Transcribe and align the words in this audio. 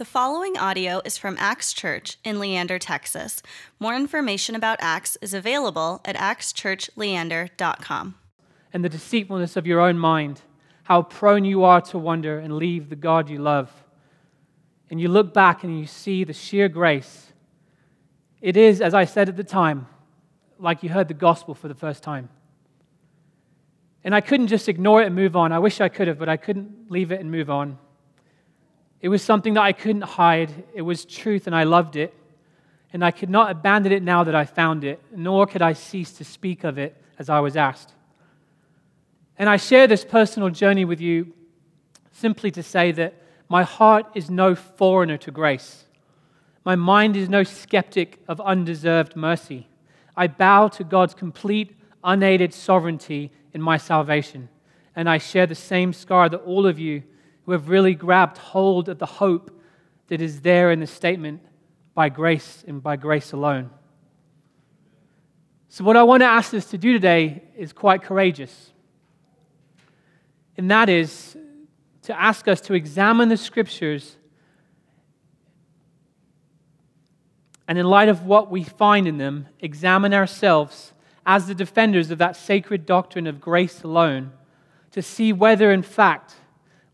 The 0.00 0.06
following 0.06 0.56
audio 0.56 1.02
is 1.04 1.18
from 1.18 1.36
Axe 1.38 1.74
Church 1.74 2.16
in 2.24 2.40
Leander, 2.40 2.78
Texas. 2.78 3.42
More 3.78 3.94
information 3.94 4.54
about 4.54 4.78
Axe 4.80 5.18
is 5.20 5.34
available 5.34 6.00
at 6.06 6.16
axechurchleander.com. 6.16 8.14
and 8.72 8.82
the 8.82 8.88
deceitfulness 8.88 9.58
of 9.58 9.66
your 9.66 9.78
own 9.80 9.98
mind, 9.98 10.40
how 10.84 11.02
prone 11.02 11.44
you 11.44 11.64
are 11.64 11.82
to 11.82 11.98
wander 11.98 12.38
and 12.38 12.56
leave 12.56 12.88
the 12.88 12.96
God 12.96 13.28
you 13.28 13.40
love. 13.40 13.70
And 14.88 14.98
you 14.98 15.08
look 15.08 15.34
back 15.34 15.64
and 15.64 15.78
you 15.78 15.84
see 15.84 16.24
the 16.24 16.32
sheer 16.32 16.70
grace. 16.70 17.34
It 18.40 18.56
is, 18.56 18.80
as 18.80 18.94
I 18.94 19.04
said 19.04 19.28
at 19.28 19.36
the 19.36 19.44
time, 19.44 19.86
like 20.58 20.82
you 20.82 20.88
heard 20.88 21.08
the 21.08 21.12
gospel 21.12 21.54
for 21.54 21.68
the 21.68 21.74
first 21.74 22.02
time. 22.02 22.30
And 24.02 24.14
I 24.14 24.22
couldn't 24.22 24.46
just 24.46 24.66
ignore 24.66 25.02
it 25.02 25.06
and 25.08 25.14
move 25.14 25.36
on. 25.36 25.52
I 25.52 25.58
wish 25.58 25.78
I 25.78 25.90
could 25.90 26.08
have, 26.08 26.18
but 26.18 26.30
I 26.30 26.38
couldn't 26.38 26.90
leave 26.90 27.12
it 27.12 27.20
and 27.20 27.30
move 27.30 27.50
on. 27.50 27.76
It 29.00 29.08
was 29.08 29.22
something 29.22 29.54
that 29.54 29.62
I 29.62 29.72
couldn't 29.72 30.02
hide. 30.02 30.52
It 30.74 30.82
was 30.82 31.04
truth, 31.04 31.46
and 31.46 31.56
I 31.56 31.64
loved 31.64 31.96
it. 31.96 32.14
And 32.92 33.04
I 33.04 33.10
could 33.10 33.30
not 33.30 33.50
abandon 33.50 33.92
it 33.92 34.02
now 34.02 34.24
that 34.24 34.34
I 34.34 34.44
found 34.44 34.84
it, 34.84 35.00
nor 35.14 35.46
could 35.46 35.62
I 35.62 35.72
cease 35.72 36.12
to 36.14 36.24
speak 36.24 36.64
of 36.64 36.76
it 36.76 36.96
as 37.18 37.30
I 37.30 37.40
was 37.40 37.56
asked. 37.56 37.92
And 39.38 39.48
I 39.48 39.56
share 39.56 39.86
this 39.86 40.04
personal 40.04 40.50
journey 40.50 40.84
with 40.84 41.00
you 41.00 41.32
simply 42.12 42.50
to 42.50 42.62
say 42.62 42.92
that 42.92 43.14
my 43.48 43.62
heart 43.62 44.06
is 44.14 44.28
no 44.28 44.54
foreigner 44.54 45.16
to 45.18 45.30
grace. 45.30 45.84
My 46.64 46.76
mind 46.76 47.16
is 47.16 47.28
no 47.28 47.42
skeptic 47.42 48.22
of 48.28 48.40
undeserved 48.40 49.16
mercy. 49.16 49.66
I 50.16 50.26
bow 50.26 50.68
to 50.68 50.84
God's 50.84 51.14
complete, 51.14 51.74
unaided 52.04 52.52
sovereignty 52.52 53.30
in 53.54 53.62
my 53.62 53.76
salvation. 53.76 54.48
And 54.94 55.08
I 55.08 55.18
share 55.18 55.46
the 55.46 55.54
same 55.54 55.92
scar 55.92 56.28
that 56.28 56.42
all 56.42 56.66
of 56.66 56.78
you 56.78 57.02
who 57.50 57.54
have 57.54 57.68
really 57.68 57.96
grabbed 57.96 58.38
hold 58.38 58.88
of 58.88 59.00
the 59.00 59.06
hope 59.06 59.50
that 60.06 60.22
is 60.22 60.42
there 60.42 60.70
in 60.70 60.78
the 60.78 60.86
statement 60.86 61.42
by 61.94 62.08
grace 62.08 62.62
and 62.68 62.80
by 62.80 62.94
grace 62.94 63.32
alone. 63.32 63.68
So, 65.68 65.82
what 65.82 65.96
I 65.96 66.04
want 66.04 66.20
to 66.20 66.28
ask 66.28 66.54
us 66.54 66.66
to 66.66 66.78
do 66.78 66.92
today 66.92 67.42
is 67.56 67.72
quite 67.72 68.04
courageous. 68.04 68.70
And 70.56 70.70
that 70.70 70.88
is 70.88 71.36
to 72.02 72.16
ask 72.16 72.46
us 72.46 72.60
to 72.60 72.74
examine 72.74 73.28
the 73.28 73.36
scriptures 73.36 74.16
and, 77.66 77.76
in 77.76 77.84
light 77.84 78.08
of 78.08 78.24
what 78.26 78.48
we 78.48 78.62
find 78.62 79.08
in 79.08 79.18
them, 79.18 79.48
examine 79.58 80.14
ourselves 80.14 80.92
as 81.26 81.48
the 81.48 81.54
defenders 81.56 82.12
of 82.12 82.18
that 82.18 82.36
sacred 82.36 82.86
doctrine 82.86 83.26
of 83.26 83.40
grace 83.40 83.82
alone 83.82 84.30
to 84.92 85.02
see 85.02 85.32
whether, 85.32 85.72
in 85.72 85.82
fact, 85.82 86.36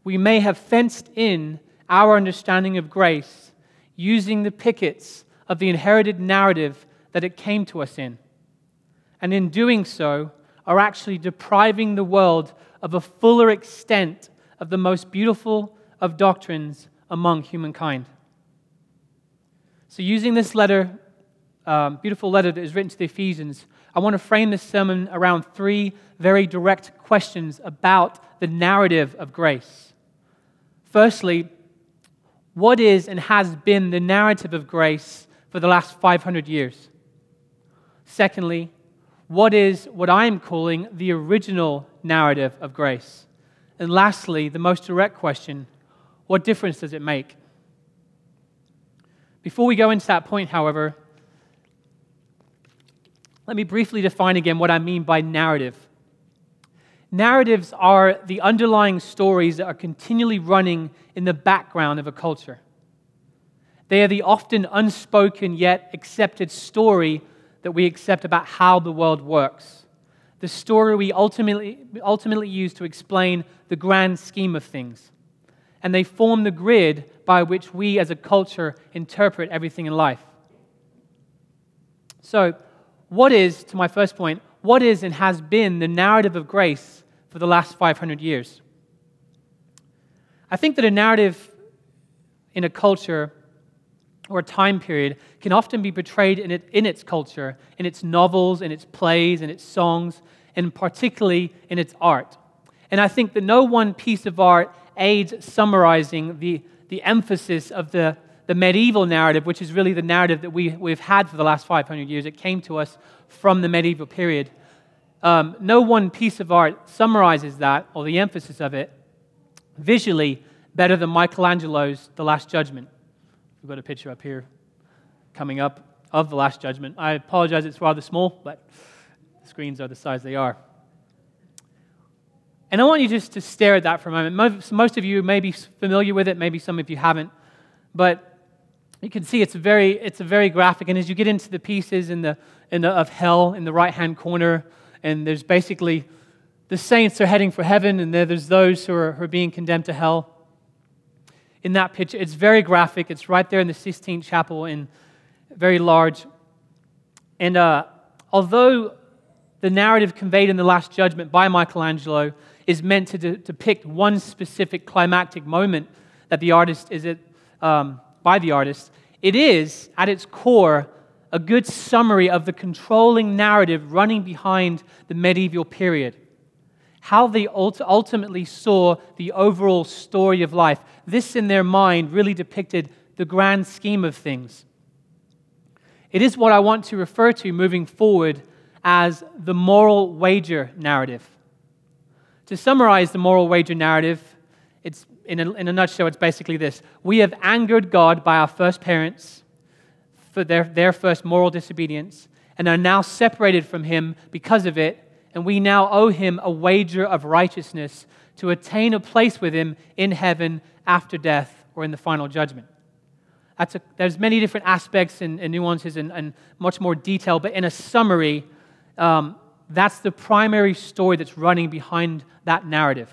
we 0.06 0.16
may 0.16 0.38
have 0.38 0.56
fenced 0.56 1.10
in 1.16 1.58
our 1.88 2.16
understanding 2.16 2.78
of 2.78 2.88
grace 2.88 3.50
using 3.96 4.44
the 4.44 4.52
pickets 4.52 5.24
of 5.48 5.58
the 5.58 5.68
inherited 5.68 6.20
narrative 6.20 6.86
that 7.10 7.24
it 7.24 7.36
came 7.36 7.66
to 7.66 7.82
us 7.82 7.98
in. 7.98 8.16
And 9.20 9.34
in 9.34 9.48
doing 9.48 9.84
so, 9.84 10.30
are 10.64 10.78
actually 10.78 11.18
depriving 11.18 11.96
the 11.96 12.04
world 12.04 12.52
of 12.82 12.94
a 12.94 13.00
fuller 13.00 13.50
extent 13.50 14.30
of 14.60 14.70
the 14.70 14.78
most 14.78 15.10
beautiful 15.10 15.76
of 16.00 16.16
doctrines 16.16 16.88
among 17.10 17.42
humankind. 17.42 18.06
So, 19.88 20.02
using 20.04 20.34
this 20.34 20.54
letter, 20.54 21.00
um, 21.66 21.98
beautiful 22.00 22.30
letter 22.30 22.52
that 22.52 22.62
is 22.62 22.76
written 22.76 22.90
to 22.90 22.98
the 22.98 23.06
Ephesians, 23.06 23.66
I 23.92 23.98
want 23.98 24.14
to 24.14 24.18
frame 24.18 24.50
this 24.50 24.62
sermon 24.62 25.08
around 25.10 25.42
three 25.54 25.94
very 26.20 26.46
direct 26.46 26.96
questions 26.98 27.60
about 27.64 28.20
the 28.38 28.46
narrative 28.46 29.16
of 29.16 29.32
grace. 29.32 29.94
Firstly, 30.96 31.46
what 32.54 32.80
is 32.80 33.06
and 33.06 33.20
has 33.20 33.54
been 33.54 33.90
the 33.90 34.00
narrative 34.00 34.54
of 34.54 34.66
grace 34.66 35.26
for 35.50 35.60
the 35.60 35.68
last 35.68 36.00
500 36.00 36.48
years? 36.48 36.88
Secondly, 38.06 38.72
what 39.28 39.52
is 39.52 39.84
what 39.92 40.08
I'm 40.08 40.40
calling 40.40 40.88
the 40.90 41.12
original 41.12 41.86
narrative 42.02 42.54
of 42.62 42.72
grace? 42.72 43.26
And 43.78 43.90
lastly, 43.90 44.48
the 44.48 44.58
most 44.58 44.84
direct 44.84 45.18
question 45.18 45.66
what 46.28 46.44
difference 46.44 46.78
does 46.78 46.94
it 46.94 47.02
make? 47.02 47.36
Before 49.42 49.66
we 49.66 49.76
go 49.76 49.90
into 49.90 50.06
that 50.06 50.24
point, 50.24 50.48
however, 50.48 50.96
let 53.46 53.54
me 53.54 53.64
briefly 53.64 54.00
define 54.00 54.36
again 54.36 54.58
what 54.58 54.70
I 54.70 54.78
mean 54.78 55.02
by 55.02 55.20
narrative. 55.20 55.76
Narratives 57.10 57.72
are 57.72 58.18
the 58.26 58.40
underlying 58.40 59.00
stories 59.00 59.58
that 59.58 59.66
are 59.66 59.74
continually 59.74 60.38
running 60.38 60.90
in 61.14 61.24
the 61.24 61.34
background 61.34 62.00
of 62.00 62.06
a 62.06 62.12
culture. 62.12 62.60
They 63.88 64.02
are 64.02 64.08
the 64.08 64.22
often 64.22 64.66
unspoken 64.70 65.54
yet 65.54 65.90
accepted 65.92 66.50
story 66.50 67.22
that 67.62 67.72
we 67.72 67.86
accept 67.86 68.24
about 68.24 68.46
how 68.46 68.80
the 68.80 68.90
world 68.92 69.22
works. 69.22 69.86
The 70.40 70.48
story 70.48 70.96
we 70.96 71.12
ultimately, 71.12 71.78
ultimately 72.02 72.48
use 72.48 72.74
to 72.74 72.84
explain 72.84 73.44
the 73.68 73.76
grand 73.76 74.18
scheme 74.18 74.56
of 74.56 74.64
things. 74.64 75.10
And 75.82 75.94
they 75.94 76.02
form 76.02 76.42
the 76.42 76.50
grid 76.50 77.10
by 77.24 77.44
which 77.44 77.72
we 77.72 77.98
as 77.98 78.10
a 78.10 78.16
culture 78.16 78.74
interpret 78.92 79.50
everything 79.50 79.86
in 79.86 79.92
life. 79.92 80.22
So, 82.22 82.54
what 83.08 83.30
is, 83.30 83.62
to 83.64 83.76
my 83.76 83.86
first 83.86 84.16
point, 84.16 84.42
what 84.66 84.82
is 84.82 85.02
and 85.02 85.14
has 85.14 85.40
been 85.40 85.78
the 85.78 85.88
narrative 85.88 86.36
of 86.36 86.46
grace 86.46 87.04
for 87.30 87.38
the 87.38 87.46
last 87.46 87.76
500 87.78 88.20
years? 88.20 88.60
I 90.50 90.56
think 90.56 90.76
that 90.76 90.84
a 90.84 90.90
narrative 90.90 91.50
in 92.52 92.64
a 92.64 92.70
culture 92.70 93.32
or 94.28 94.40
a 94.40 94.42
time 94.42 94.80
period 94.80 95.16
can 95.40 95.52
often 95.52 95.82
be 95.82 95.92
portrayed 95.92 96.38
in, 96.38 96.50
it, 96.50 96.68
in 96.72 96.84
its 96.84 97.02
culture, 97.02 97.56
in 97.78 97.86
its 97.86 98.02
novels, 98.02 98.60
in 98.60 98.72
its 98.72 98.84
plays, 98.84 99.40
in 99.40 99.50
its 99.50 99.64
songs, 99.64 100.20
and 100.56 100.74
particularly 100.74 101.54
in 101.68 101.78
its 101.78 101.94
art. 102.00 102.36
And 102.90 103.00
I 103.00 103.08
think 103.08 103.34
that 103.34 103.42
no 103.42 103.62
one 103.62 103.94
piece 103.94 104.26
of 104.26 104.40
art 104.40 104.74
aids 104.96 105.44
summarizing 105.44 106.38
the, 106.38 106.62
the 106.88 107.02
emphasis 107.02 107.70
of 107.70 107.90
the, 107.90 108.16
the 108.46 108.54
medieval 108.54 109.06
narrative, 109.06 109.44
which 109.44 109.60
is 109.60 109.72
really 109.72 109.92
the 109.92 110.02
narrative 110.02 110.42
that 110.42 110.50
we, 110.50 110.70
we've 110.70 111.00
had 111.00 111.28
for 111.28 111.36
the 111.36 111.44
last 111.44 111.66
500 111.66 112.08
years. 112.08 112.26
It 112.26 112.36
came 112.36 112.60
to 112.62 112.78
us 112.78 112.96
from 113.28 113.60
the 113.60 113.68
medieval 113.68 114.06
period. 114.06 114.50
Um, 115.22 115.56
no 115.58 115.80
one 115.80 116.10
piece 116.10 116.38
of 116.40 116.52
art 116.52 116.88
summarizes 116.88 117.58
that, 117.58 117.88
or 117.94 118.04
the 118.04 118.18
emphasis 118.18 118.60
of 118.60 118.74
it, 118.74 118.92
visually 119.76 120.44
better 120.74 120.96
than 120.96 121.10
Michelangelo's 121.10 122.10
The 122.14 122.24
Last 122.24 122.48
Judgment. 122.48 122.88
We've 123.62 123.68
got 123.68 123.78
a 123.78 123.82
picture 123.82 124.10
up 124.10 124.22
here 124.22 124.44
coming 125.34 125.58
up 125.58 126.04
of 126.12 126.30
the 126.30 126.36
Last 126.36 126.60
Judgment. 126.60 126.94
I 126.98 127.12
apologize, 127.12 127.64
it's 127.64 127.80
rather 127.80 128.00
small, 128.00 128.40
but 128.44 128.68
the 129.42 129.48
screens 129.48 129.80
are 129.80 129.88
the 129.88 129.96
size 129.96 130.22
they 130.22 130.36
are. 130.36 130.56
And 132.70 132.80
I 132.80 132.84
want 132.84 133.00
you 133.00 133.08
just 133.08 133.32
to 133.32 133.40
stare 133.40 133.76
at 133.76 133.84
that 133.84 134.00
for 134.00 134.08
a 134.08 134.12
moment. 134.12 134.36
Most, 134.36 134.72
most 134.72 134.98
of 134.98 135.04
you 135.04 135.22
may 135.22 135.40
be 135.40 135.52
familiar 135.52 136.14
with 136.14 136.28
it, 136.28 136.36
maybe 136.36 136.58
some 136.58 136.78
of 136.78 136.90
you 136.90 136.96
haven't. 136.96 137.30
But 137.94 138.35
you 139.06 139.10
can 139.10 139.22
see 139.22 139.40
it's 139.40 139.54
very, 139.54 139.92
it's 140.00 140.18
very 140.18 140.48
graphic. 140.48 140.88
And 140.88 140.98
as 140.98 141.08
you 141.08 141.14
get 141.14 141.28
into 141.28 141.48
the 141.48 141.60
pieces 141.60 142.10
in 142.10 142.22
the, 142.22 142.36
in 142.72 142.80
the, 142.80 142.88
of 142.88 143.08
hell 143.08 143.54
in 143.54 143.64
the 143.64 143.72
right 143.72 143.94
hand 143.94 144.16
corner, 144.16 144.66
and 145.04 145.24
there's 145.24 145.44
basically 145.44 146.08
the 146.66 146.76
saints 146.76 147.20
are 147.20 147.26
heading 147.26 147.52
for 147.52 147.62
heaven, 147.62 148.00
and 148.00 148.12
there's 148.12 148.48
those 148.48 148.84
who 148.84 148.92
are, 148.94 149.12
who 149.12 149.22
are 149.22 149.28
being 149.28 149.52
condemned 149.52 149.84
to 149.84 149.92
hell. 149.92 150.48
In 151.62 151.74
that 151.74 151.92
picture, 151.92 152.18
it's 152.18 152.34
very 152.34 152.62
graphic. 152.62 153.08
It's 153.08 153.28
right 153.28 153.48
there 153.48 153.60
in 153.60 153.68
the 153.68 153.74
Sistine 153.74 154.22
Chapel, 154.22 154.64
in 154.64 154.88
very 155.54 155.78
large. 155.78 156.26
And 157.38 157.56
uh, 157.56 157.84
although 158.32 158.96
the 159.60 159.70
narrative 159.70 160.16
conveyed 160.16 160.50
in 160.50 160.56
the 160.56 160.64
Last 160.64 160.90
Judgment 160.90 161.30
by 161.30 161.46
Michelangelo 161.46 162.32
is 162.66 162.82
meant 162.82 163.06
to 163.08 163.18
de- 163.18 163.36
depict 163.36 163.86
one 163.86 164.18
specific 164.18 164.84
climactic 164.84 165.46
moment 165.46 165.88
that 166.28 166.40
the 166.40 166.50
artist 166.50 166.88
is 166.90 167.06
at, 167.06 167.18
um, 167.62 168.00
by 168.26 168.40
the 168.40 168.50
artist, 168.50 168.90
it 169.22 169.36
is 169.36 169.88
at 169.96 170.08
its 170.08 170.26
core 170.26 170.88
a 171.30 171.38
good 171.38 171.64
summary 171.64 172.28
of 172.28 172.44
the 172.44 172.52
controlling 172.52 173.36
narrative 173.36 173.92
running 173.92 174.24
behind 174.24 174.82
the 175.06 175.14
medieval 175.14 175.64
period. 175.64 176.16
How 177.02 177.28
they 177.28 177.46
ultimately 177.46 178.44
saw 178.44 178.96
the 179.14 179.30
overall 179.30 179.84
story 179.84 180.42
of 180.42 180.52
life. 180.52 180.80
This, 181.06 181.36
in 181.36 181.46
their 181.46 181.62
mind, 181.62 182.12
really 182.12 182.34
depicted 182.34 182.90
the 183.14 183.24
grand 183.24 183.64
scheme 183.64 184.04
of 184.04 184.16
things. 184.16 184.64
It 186.10 186.20
is 186.20 186.36
what 186.36 186.50
I 186.50 186.58
want 186.58 186.86
to 186.86 186.96
refer 186.96 187.32
to 187.32 187.52
moving 187.52 187.86
forward 187.86 188.42
as 188.82 189.22
the 189.38 189.54
moral 189.54 190.12
wager 190.14 190.72
narrative. 190.76 191.24
To 192.46 192.56
summarize 192.56 193.12
the 193.12 193.18
moral 193.18 193.46
wager 193.46 193.76
narrative, 193.76 194.20
it's, 194.82 195.06
in, 195.28 195.40
a, 195.40 195.52
in 195.52 195.68
a 195.68 195.72
nutshell, 195.72 196.06
it's 196.06 196.16
basically 196.16 196.56
this 196.56 196.82
We 197.02 197.18
have 197.18 197.34
angered 197.42 197.90
God 197.90 198.24
by 198.24 198.36
our 198.36 198.46
first 198.46 198.80
parents 198.80 199.42
for 200.32 200.44
their, 200.44 200.64
their 200.64 200.92
first 200.92 201.24
moral 201.24 201.50
disobedience 201.50 202.28
and 202.58 202.68
are 202.68 202.76
now 202.76 203.02
separated 203.02 203.66
from 203.66 203.84
Him 203.84 204.16
because 204.30 204.66
of 204.66 204.78
it, 204.78 205.02
and 205.34 205.44
we 205.44 205.60
now 205.60 205.90
owe 205.90 206.08
Him 206.08 206.40
a 206.42 206.50
wager 206.50 207.04
of 207.04 207.24
righteousness 207.24 208.06
to 208.36 208.50
attain 208.50 208.94
a 208.94 209.00
place 209.00 209.40
with 209.40 209.54
Him 209.54 209.76
in 209.96 210.12
heaven 210.12 210.60
after 210.86 211.18
death 211.18 211.64
or 211.74 211.84
in 211.84 211.90
the 211.90 211.96
final 211.96 212.28
judgment. 212.28 212.66
That's 213.58 213.74
a, 213.74 213.80
there's 213.96 214.18
many 214.18 214.40
different 214.40 214.66
aspects 214.66 215.22
and, 215.22 215.40
and 215.40 215.50
nuances 215.52 215.96
and, 215.96 216.12
and, 216.12 216.34
much 216.58 216.80
more 216.80 216.94
detail, 216.94 217.40
but 217.40 217.52
in 217.52 217.64
a 217.64 217.70
summary, 217.70 218.44
um, 218.98 219.36
that's 219.70 219.98
the 220.00 220.12
primary 220.12 220.74
story 220.74 221.16
that's 221.16 221.36
running 221.38 221.70
behind 221.70 222.24
that 222.44 222.66
narrative. 222.66 223.12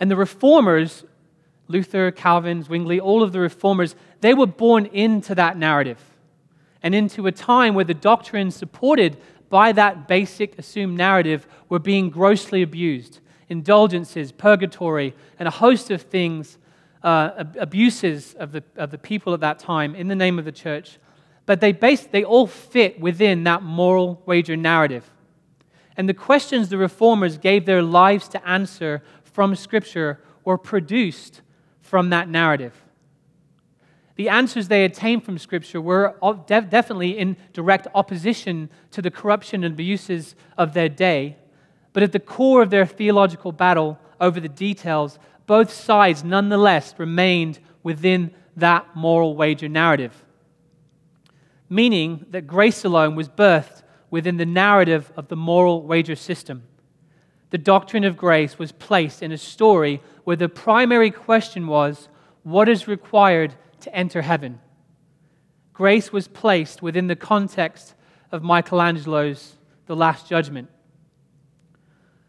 And 0.00 0.10
the 0.10 0.16
reformers, 0.16 1.04
Luther, 1.66 2.10
Calvin, 2.10 2.62
Zwingli, 2.62 3.00
all 3.00 3.22
of 3.22 3.32
the 3.32 3.40
reformers, 3.40 3.94
they 4.20 4.34
were 4.34 4.46
born 4.46 4.86
into 4.86 5.34
that 5.34 5.56
narrative 5.56 5.98
and 6.82 6.94
into 6.94 7.26
a 7.26 7.32
time 7.32 7.74
where 7.74 7.84
the 7.84 7.94
doctrines 7.94 8.54
supported 8.54 9.16
by 9.48 9.72
that 9.72 10.06
basic 10.06 10.58
assumed 10.58 10.96
narrative 10.96 11.46
were 11.68 11.78
being 11.78 12.10
grossly 12.10 12.62
abused. 12.62 13.20
Indulgences, 13.48 14.30
purgatory, 14.30 15.14
and 15.38 15.48
a 15.48 15.50
host 15.50 15.90
of 15.90 16.02
things, 16.02 16.58
uh, 17.02 17.44
abuses 17.58 18.34
of 18.34 18.52
the, 18.52 18.62
of 18.76 18.90
the 18.90 18.98
people 18.98 19.32
at 19.34 19.40
that 19.40 19.58
time 19.58 19.94
in 19.94 20.08
the 20.08 20.14
name 20.14 20.38
of 20.38 20.44
the 20.44 20.52
church. 20.52 20.98
But 21.46 21.60
they, 21.60 21.72
base, 21.72 22.06
they 22.06 22.24
all 22.24 22.46
fit 22.46 23.00
within 23.00 23.44
that 23.44 23.62
moral 23.62 24.22
wager 24.26 24.56
narrative. 24.56 25.10
And 25.96 26.08
the 26.08 26.14
questions 26.14 26.68
the 26.68 26.78
reformers 26.78 27.38
gave 27.38 27.66
their 27.66 27.82
lives 27.82 28.28
to 28.28 28.48
answer 28.48 29.02
from 29.38 29.54
Scripture 29.54 30.18
were 30.44 30.58
produced 30.58 31.42
from 31.80 32.10
that 32.10 32.28
narrative. 32.28 32.74
The 34.16 34.28
answers 34.28 34.66
they 34.66 34.84
attained 34.84 35.22
from 35.22 35.38
Scripture 35.38 35.80
were 35.80 36.16
definitely 36.48 37.16
in 37.16 37.36
direct 37.52 37.86
opposition 37.94 38.68
to 38.90 39.00
the 39.00 39.12
corruption 39.12 39.62
and 39.62 39.74
abuses 39.74 40.34
of 40.56 40.74
their 40.74 40.88
day. 40.88 41.36
But 41.92 42.02
at 42.02 42.10
the 42.10 42.18
core 42.18 42.62
of 42.62 42.70
their 42.70 42.84
theological 42.84 43.52
battle 43.52 44.00
over 44.20 44.40
the 44.40 44.48
details, 44.48 45.20
both 45.46 45.72
sides 45.72 46.24
nonetheless 46.24 46.92
remained 46.98 47.60
within 47.84 48.32
that 48.56 48.96
moral 48.96 49.36
wager 49.36 49.68
narrative. 49.68 50.24
Meaning 51.68 52.26
that 52.30 52.48
grace 52.48 52.84
alone 52.84 53.14
was 53.14 53.28
birthed 53.28 53.84
within 54.10 54.36
the 54.36 54.46
narrative 54.46 55.12
of 55.16 55.28
the 55.28 55.36
moral 55.36 55.84
wager 55.84 56.16
system 56.16 56.64
the 57.50 57.58
doctrine 57.58 58.04
of 58.04 58.16
grace 58.16 58.58
was 58.58 58.72
placed 58.72 59.22
in 59.22 59.32
a 59.32 59.38
story 59.38 60.02
where 60.24 60.36
the 60.36 60.48
primary 60.48 61.10
question 61.10 61.66
was 61.66 62.08
what 62.42 62.68
is 62.68 62.88
required 62.88 63.54
to 63.80 63.94
enter 63.94 64.22
heaven? 64.22 64.60
Grace 65.72 66.12
was 66.12 66.28
placed 66.28 66.82
within 66.82 67.06
the 67.06 67.16
context 67.16 67.94
of 68.32 68.42
Michelangelo's 68.42 69.56
The 69.86 69.96
Last 69.96 70.28
Judgment. 70.28 70.68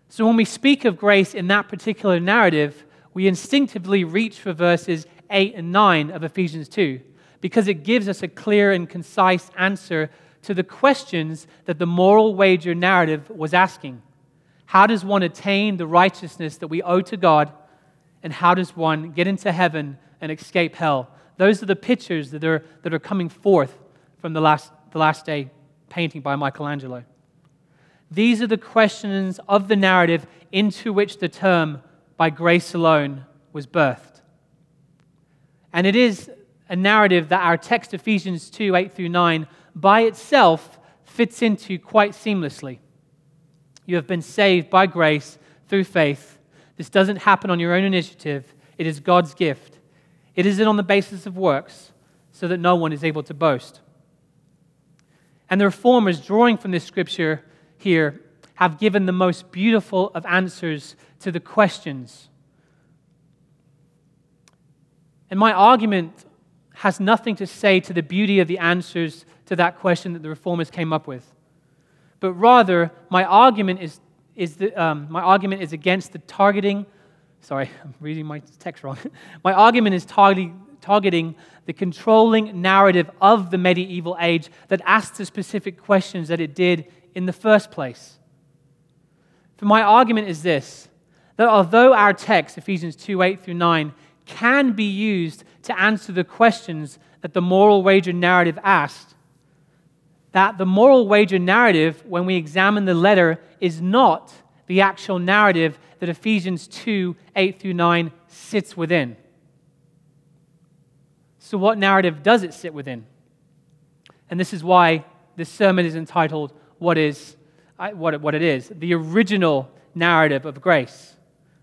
So 0.07 0.25
when 0.25 0.36
we 0.36 0.45
speak 0.45 0.86
of 0.86 0.98
grace 0.98 1.33
in 1.33 1.48
that 1.48 1.68
particular 1.68 2.19
narrative, 2.19 2.86
we 3.13 3.27
instinctively 3.27 4.04
reach 4.04 4.39
for 4.39 4.54
verses 4.54 5.06
8 5.30 5.56
and 5.56 5.71
9 5.71 6.12
of 6.12 6.24
Ephesians 6.24 6.69
2 6.69 7.01
because 7.42 7.68
it 7.68 7.83
gives 7.83 8.07
us 8.07 8.24
a 8.24 8.27
clear 8.27 8.71
and 8.71 8.89
concise 8.89 9.50
answer 9.57 10.10
to 10.42 10.54
the 10.54 10.63
questions 10.63 11.48
that 11.66 11.80
the 11.80 11.86
moral 11.86 12.36
wager 12.36 12.74
narrative 12.74 13.30
was 13.30 13.54
asking. 13.54 14.01
How 14.69 14.86
does 14.86 15.04
one 15.04 15.24
attain 15.24 15.77
the 15.77 15.88
righteousness 15.88 16.57
that 16.57 16.68
we 16.68 16.83
owe 16.83 17.01
to 17.01 17.18
God? 17.18 17.51
And 18.21 18.31
how 18.31 18.54
does 18.54 18.75
one 18.75 19.13
get 19.13 19.25
into 19.25 19.51
heaven 19.51 19.98
and 20.21 20.31
escape 20.31 20.75
hell? 20.75 21.10
Those 21.38 21.63
are 21.63 21.66
the 21.66 21.75
pictures 21.75 22.30
that 22.30 22.44
are, 22.44 22.63
that 22.83 22.94
are 22.94 23.00
coming 23.00 23.30
forth 23.30 23.75
from 24.19 24.33
the 24.33 24.42
last, 24.42 24.71
the 24.92 25.00
last 25.00 25.25
day 25.25 25.50
painting 25.89 26.21
by 26.21 26.36
Michelangelo. 26.36 27.04
These 28.12 28.44
are 28.44 28.48
the 28.48 28.60
questions 28.60 29.39
of 29.50 29.69
the 29.69 29.75
narrative 29.75 30.27
into 30.51 30.94
which 30.94 31.18
the 31.18 31.30
term 31.30 31.81
by 32.16 32.30
grace 32.30 32.75
alone 32.75 33.25
was 33.51 33.66
birthed. 33.66 34.21
And 35.74 35.88
it 35.88 35.95
is 35.95 36.30
a 36.69 36.75
narrative 36.75 37.30
that 37.30 37.42
our 37.42 37.57
text, 37.57 37.95
Ephesians 37.95 38.51
2 38.51 38.75
8 38.75 38.94
through 38.94 39.10
9, 39.10 39.48
by 39.74 40.01
itself 40.01 40.77
fits 41.06 41.42
into 41.42 41.80
quite 41.80 42.12
seamlessly. 42.12 42.77
You 43.89 43.95
have 43.95 44.06
been 44.06 44.21
saved 44.21 44.69
by 44.69 44.86
grace 44.86 45.39
through 45.68 45.86
faith. 45.86 46.38
This 46.77 46.89
doesn't 46.89 47.15
happen 47.15 47.50
on 47.50 47.59
your 47.59 47.74
own 47.74 47.83
initiative, 47.83 48.53
it 48.77 48.86
is 48.86 49.00
God's 49.00 49.33
gift. 49.33 49.80
It 50.36 50.45
isn't 50.45 50.68
on 50.68 50.77
the 50.77 50.83
basis 50.83 51.25
of 51.25 51.36
works, 51.36 51.91
so 52.31 52.47
that 52.50 52.59
no 52.59 52.75
one 52.75 52.94
is 52.94 53.03
able 53.03 53.24
to 53.24 53.33
boast. 53.33 53.81
And 55.50 55.59
the 55.59 55.65
reformers, 55.65 56.21
drawing 56.21 56.56
from 56.56 56.69
this 56.69 56.83
scripture 56.83 57.44
here, 57.80 58.21
have 58.53 58.77
given 58.77 59.07
the 59.07 59.12
most 59.12 59.51
beautiful 59.51 60.12
of 60.13 60.24
answers 60.27 60.95
to 61.21 61.31
the 61.31 61.39
questions. 61.39 62.30
And 65.31 65.39
my 65.39 65.51
argument 65.51 66.25
has 66.75 67.00
nothing 67.00 67.35
to 67.38 67.47
say 67.47 67.80
to 67.80 67.92
the 67.92 68.03
beauty 68.03 68.39
of 68.39 68.47
the 68.47 68.59
answers 68.59 69.25
to 69.47 69.56
that 69.56 69.80
question 69.80 70.13
that 70.13 70.21
the 70.21 70.30
reformers 70.30 70.69
came 70.69 70.94
up 70.94 71.07
with 71.07 71.33
but 72.19 72.33
rather 72.33 72.92
my 73.10 73.24
argument 73.24 73.81
is, 73.81 74.00
is 74.36 74.56
the, 74.57 74.74
um, 74.81 75.07
my 75.10 75.21
argument 75.21 75.62
is 75.62 75.74
against 75.74 76.12
the 76.12 76.19
targeting. 76.19 76.86
Sorry, 77.42 77.69
I'm 77.83 77.94
reading 78.00 78.25
my 78.25 78.42
text 78.60 78.83
wrong. 78.83 78.98
my 79.44 79.54
argument 79.54 79.95
is 79.95 80.06
targeting, 80.06 80.62
targeting 80.81 81.36
the 81.66 81.74
controlling 81.74 82.62
narrative 82.62 83.10
of 83.21 83.51
the 83.51 83.57
medieval 83.57 84.18
age 84.19 84.50
that 84.69 84.81
asked 84.86 85.18
the 85.18 85.25
specific 85.25 85.81
questions 85.81 86.27
that 86.30 86.39
it 86.39 86.56
did 86.56 86.86
in 87.16 87.25
the 87.25 87.33
first 87.33 87.71
place. 87.71 88.18
For 89.57 89.66
my 89.66 89.81
argument 89.81 90.30
is 90.30 90.42
this 90.42 90.88
that 91.36 91.48
although 91.48 91.94
our 91.94 92.12
text, 92.12 92.57
Ephesians 92.57 92.98
2 92.98 93.21
8 93.21 93.42
through 93.42 93.54
9, 93.54 93.94
can 94.25 94.74
be 94.74 94.83
used 94.83 95.44
to 95.63 95.80
answer 95.80 96.12
the 96.12 96.24
questions 96.24 97.00
that 97.21 97.33
the 97.33 97.42
moral 97.42 97.81
wager 97.81 98.13
narrative 98.13 98.60
asked, 98.63 99.16
that 100.31 100.58
the 100.58 100.66
moral 100.66 101.08
wager 101.08 101.40
narrative, 101.40 102.04
when 102.06 102.26
we 102.26 102.36
examine 102.36 102.86
the 102.86 102.94
letter, 102.94 103.40
is 103.60 103.81
not 103.81 104.31
the 104.68 104.81
actual 104.81 105.20
narrative 105.20 105.80
that 106.00 106.10
Ephesians 106.10 106.68
2 106.68 107.16
8 107.36 107.60
through 107.60 107.74
9 107.74 108.12
sits 108.28 108.78
within. 108.78 109.18
So, 111.40 111.58
what 111.58 111.78
narrative 111.78 112.22
does 112.22 112.44
it 112.44 112.54
sit 112.54 112.74
within? 112.74 113.06
And 114.30 114.40
this 114.40 114.54
is 114.54 114.64
why 114.64 115.06
this 115.36 115.50
sermon 115.50 115.86
is 115.86 115.96
entitled, 115.96 116.54
What, 116.78 116.98
is, 116.98 117.36
what, 117.94 118.22
what 118.22 118.36
It 118.36 118.44
Is 118.44 118.72
the 118.76 118.94
original 118.94 119.72
narrative 119.96 120.46
of 120.46 120.62
grace. 120.62 121.16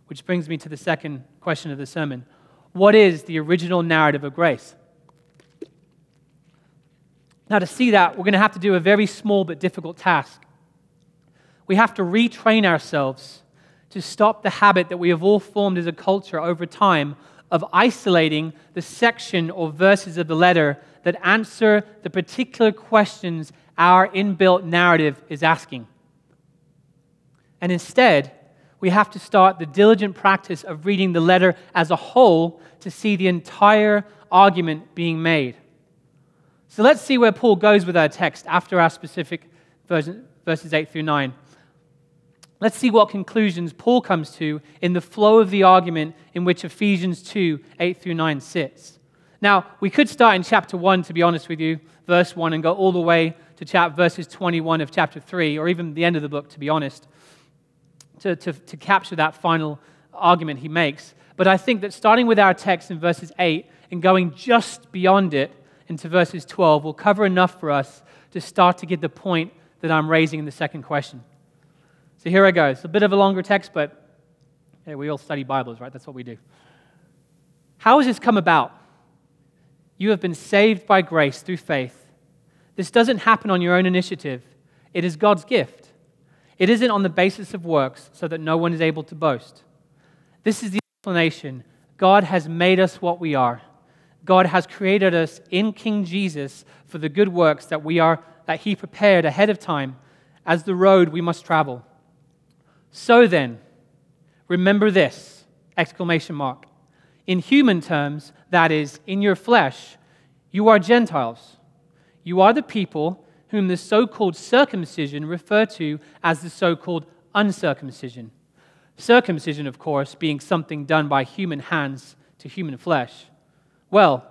Which 0.06 0.24
brings 0.24 0.48
me 0.48 0.56
to 0.58 0.68
the 0.68 0.76
second 0.76 1.24
question 1.40 1.70
of 1.70 1.78
the 1.78 1.86
sermon 1.86 2.26
What 2.72 2.94
is 2.94 3.24
the 3.24 3.38
original 3.38 3.82
narrative 3.82 4.24
of 4.24 4.34
grace? 4.34 4.74
Now, 7.48 7.58
to 7.58 7.66
see 7.66 7.92
that, 7.92 8.16
we're 8.16 8.24
going 8.24 8.32
to 8.32 8.38
have 8.38 8.52
to 8.52 8.58
do 8.58 8.74
a 8.74 8.80
very 8.80 9.06
small 9.06 9.44
but 9.44 9.60
difficult 9.60 9.96
task. 9.96 10.42
We 11.66 11.76
have 11.76 11.94
to 11.94 12.02
retrain 12.02 12.64
ourselves 12.64 13.42
to 13.90 14.02
stop 14.02 14.42
the 14.42 14.50
habit 14.50 14.88
that 14.88 14.96
we 14.96 15.10
have 15.10 15.22
all 15.22 15.40
formed 15.40 15.78
as 15.78 15.86
a 15.86 15.92
culture 15.92 16.40
over 16.40 16.66
time 16.66 17.16
of 17.50 17.64
isolating 17.72 18.52
the 18.74 18.82
section 18.82 19.50
or 19.50 19.70
verses 19.70 20.18
of 20.18 20.26
the 20.26 20.34
letter 20.34 20.78
that 21.04 21.16
answer 21.24 21.84
the 22.02 22.10
particular 22.10 22.72
questions 22.72 23.52
our 23.78 24.08
inbuilt 24.08 24.64
narrative 24.64 25.22
is 25.28 25.42
asking. 25.42 25.86
And 27.60 27.70
instead, 27.70 28.32
we 28.80 28.90
have 28.90 29.10
to 29.10 29.18
start 29.18 29.58
the 29.58 29.66
diligent 29.66 30.16
practice 30.16 30.64
of 30.64 30.84
reading 30.84 31.12
the 31.12 31.20
letter 31.20 31.54
as 31.74 31.90
a 31.90 31.96
whole 31.96 32.60
to 32.80 32.90
see 32.90 33.16
the 33.16 33.28
entire 33.28 34.04
argument 34.30 34.94
being 34.94 35.22
made. 35.22 35.56
So 36.76 36.82
let's 36.82 37.00
see 37.00 37.16
where 37.16 37.32
Paul 37.32 37.56
goes 37.56 37.86
with 37.86 37.96
our 37.96 38.10
text 38.10 38.44
after 38.46 38.78
our 38.78 38.90
specific 38.90 39.48
verses 39.88 40.74
8 40.74 40.90
through 40.90 41.04
9. 41.04 41.32
Let's 42.60 42.76
see 42.76 42.90
what 42.90 43.08
conclusions 43.08 43.72
Paul 43.72 44.02
comes 44.02 44.32
to 44.32 44.60
in 44.82 44.92
the 44.92 45.00
flow 45.00 45.38
of 45.38 45.48
the 45.48 45.62
argument 45.62 46.14
in 46.34 46.44
which 46.44 46.66
Ephesians 46.66 47.22
2 47.22 47.60
8 47.80 47.96
through 47.96 48.12
9 48.12 48.42
sits. 48.42 48.98
Now, 49.40 49.64
we 49.80 49.88
could 49.88 50.06
start 50.06 50.36
in 50.36 50.42
chapter 50.42 50.76
1, 50.76 51.04
to 51.04 51.14
be 51.14 51.22
honest 51.22 51.48
with 51.48 51.60
you, 51.60 51.80
verse 52.06 52.36
1, 52.36 52.52
and 52.52 52.62
go 52.62 52.74
all 52.74 52.92
the 52.92 53.00
way 53.00 53.34
to 53.56 53.64
chap- 53.64 53.96
verses 53.96 54.26
21 54.26 54.82
of 54.82 54.90
chapter 54.90 55.18
3, 55.18 55.58
or 55.58 55.68
even 55.68 55.94
the 55.94 56.04
end 56.04 56.16
of 56.16 56.20
the 56.20 56.28
book, 56.28 56.50
to 56.50 56.58
be 56.58 56.68
honest, 56.68 57.08
to, 58.20 58.36
to, 58.36 58.52
to 58.52 58.76
capture 58.76 59.16
that 59.16 59.34
final 59.34 59.80
argument 60.12 60.60
he 60.60 60.68
makes. 60.68 61.14
But 61.36 61.46
I 61.46 61.56
think 61.56 61.80
that 61.80 61.94
starting 61.94 62.26
with 62.26 62.38
our 62.38 62.52
text 62.52 62.90
in 62.90 63.00
verses 63.00 63.32
8 63.38 63.64
and 63.90 64.02
going 64.02 64.34
just 64.34 64.92
beyond 64.92 65.32
it 65.32 65.55
into 65.88 66.08
verses 66.08 66.44
12 66.44 66.84
will 66.84 66.94
cover 66.94 67.24
enough 67.24 67.60
for 67.60 67.70
us 67.70 68.02
to 68.32 68.40
start 68.40 68.78
to 68.78 68.86
get 68.86 69.00
the 69.00 69.08
point 69.08 69.52
that 69.80 69.90
I'm 69.90 70.08
raising 70.08 70.38
in 70.38 70.44
the 70.44 70.52
second 70.52 70.82
question. 70.82 71.22
So 72.18 72.30
here 72.30 72.44
I 72.44 72.50
go. 72.50 72.68
It's 72.68 72.84
a 72.84 72.88
bit 72.88 73.02
of 73.02 73.12
a 73.12 73.16
longer 73.16 73.42
text, 73.42 73.72
but 73.72 74.08
hey, 74.84 74.94
we 74.94 75.08
all 75.08 75.18
study 75.18 75.44
Bibles, 75.44 75.80
right? 75.80 75.92
That's 75.92 76.06
what 76.06 76.16
we 76.16 76.22
do. 76.22 76.36
How 77.78 77.98
has 77.98 78.06
this 78.06 78.18
come 78.18 78.36
about? 78.36 78.72
You 79.98 80.10
have 80.10 80.20
been 80.20 80.34
saved 80.34 80.86
by 80.86 81.02
grace 81.02 81.42
through 81.42 81.58
faith. 81.58 82.06
This 82.74 82.90
doesn't 82.90 83.18
happen 83.18 83.50
on 83.50 83.62
your 83.62 83.74
own 83.74 83.86
initiative, 83.86 84.42
it 84.92 85.04
is 85.04 85.16
God's 85.16 85.44
gift. 85.44 85.92
It 86.58 86.70
isn't 86.70 86.90
on 86.90 87.02
the 87.02 87.10
basis 87.10 87.52
of 87.52 87.66
works 87.66 88.08
so 88.14 88.26
that 88.28 88.40
no 88.40 88.56
one 88.56 88.72
is 88.72 88.80
able 88.80 89.02
to 89.04 89.14
boast. 89.14 89.62
This 90.42 90.62
is 90.62 90.70
the 90.70 90.80
explanation 90.98 91.64
God 91.98 92.24
has 92.24 92.48
made 92.48 92.80
us 92.80 93.02
what 93.02 93.20
we 93.20 93.34
are. 93.34 93.60
God 94.26 94.46
has 94.46 94.66
created 94.66 95.14
us 95.14 95.40
in 95.50 95.72
King 95.72 96.04
Jesus 96.04 96.66
for 96.84 96.98
the 96.98 97.08
good 97.08 97.28
works 97.28 97.66
that 97.66 97.82
we 97.82 97.98
are 97.98 98.22
that 98.44 98.60
he 98.60 98.76
prepared 98.76 99.24
ahead 99.24 99.48
of 99.50 99.58
time 99.58 99.96
as 100.44 100.64
the 100.64 100.74
road 100.74 101.08
we 101.08 101.20
must 101.20 101.44
travel. 101.44 101.82
So 102.90 103.26
then, 103.26 103.58
remember 104.48 104.90
this 104.90 105.44
exclamation 105.76 106.36
mark. 106.36 106.66
In 107.26 107.40
human 107.40 107.80
terms, 107.80 108.32
that 108.50 108.70
is 108.70 109.00
in 109.06 109.20
your 109.22 109.34
flesh, 109.34 109.96
you 110.50 110.68
are 110.68 110.78
Gentiles. 110.78 111.56
You 112.22 112.40
are 112.40 112.52
the 112.52 112.62
people 112.62 113.24
whom 113.48 113.68
the 113.68 113.76
so-called 113.76 114.36
circumcision 114.36 115.26
refer 115.26 115.66
to 115.66 115.98
as 116.22 116.40
the 116.40 116.50
so-called 116.50 117.06
uncircumcision. 117.34 118.30
Circumcision, 118.96 119.66
of 119.66 119.78
course, 119.78 120.14
being 120.14 120.40
something 120.40 120.84
done 120.84 121.08
by 121.08 121.24
human 121.24 121.60
hands 121.60 122.16
to 122.38 122.48
human 122.48 122.76
flesh. 122.76 123.26
Well, 123.90 124.26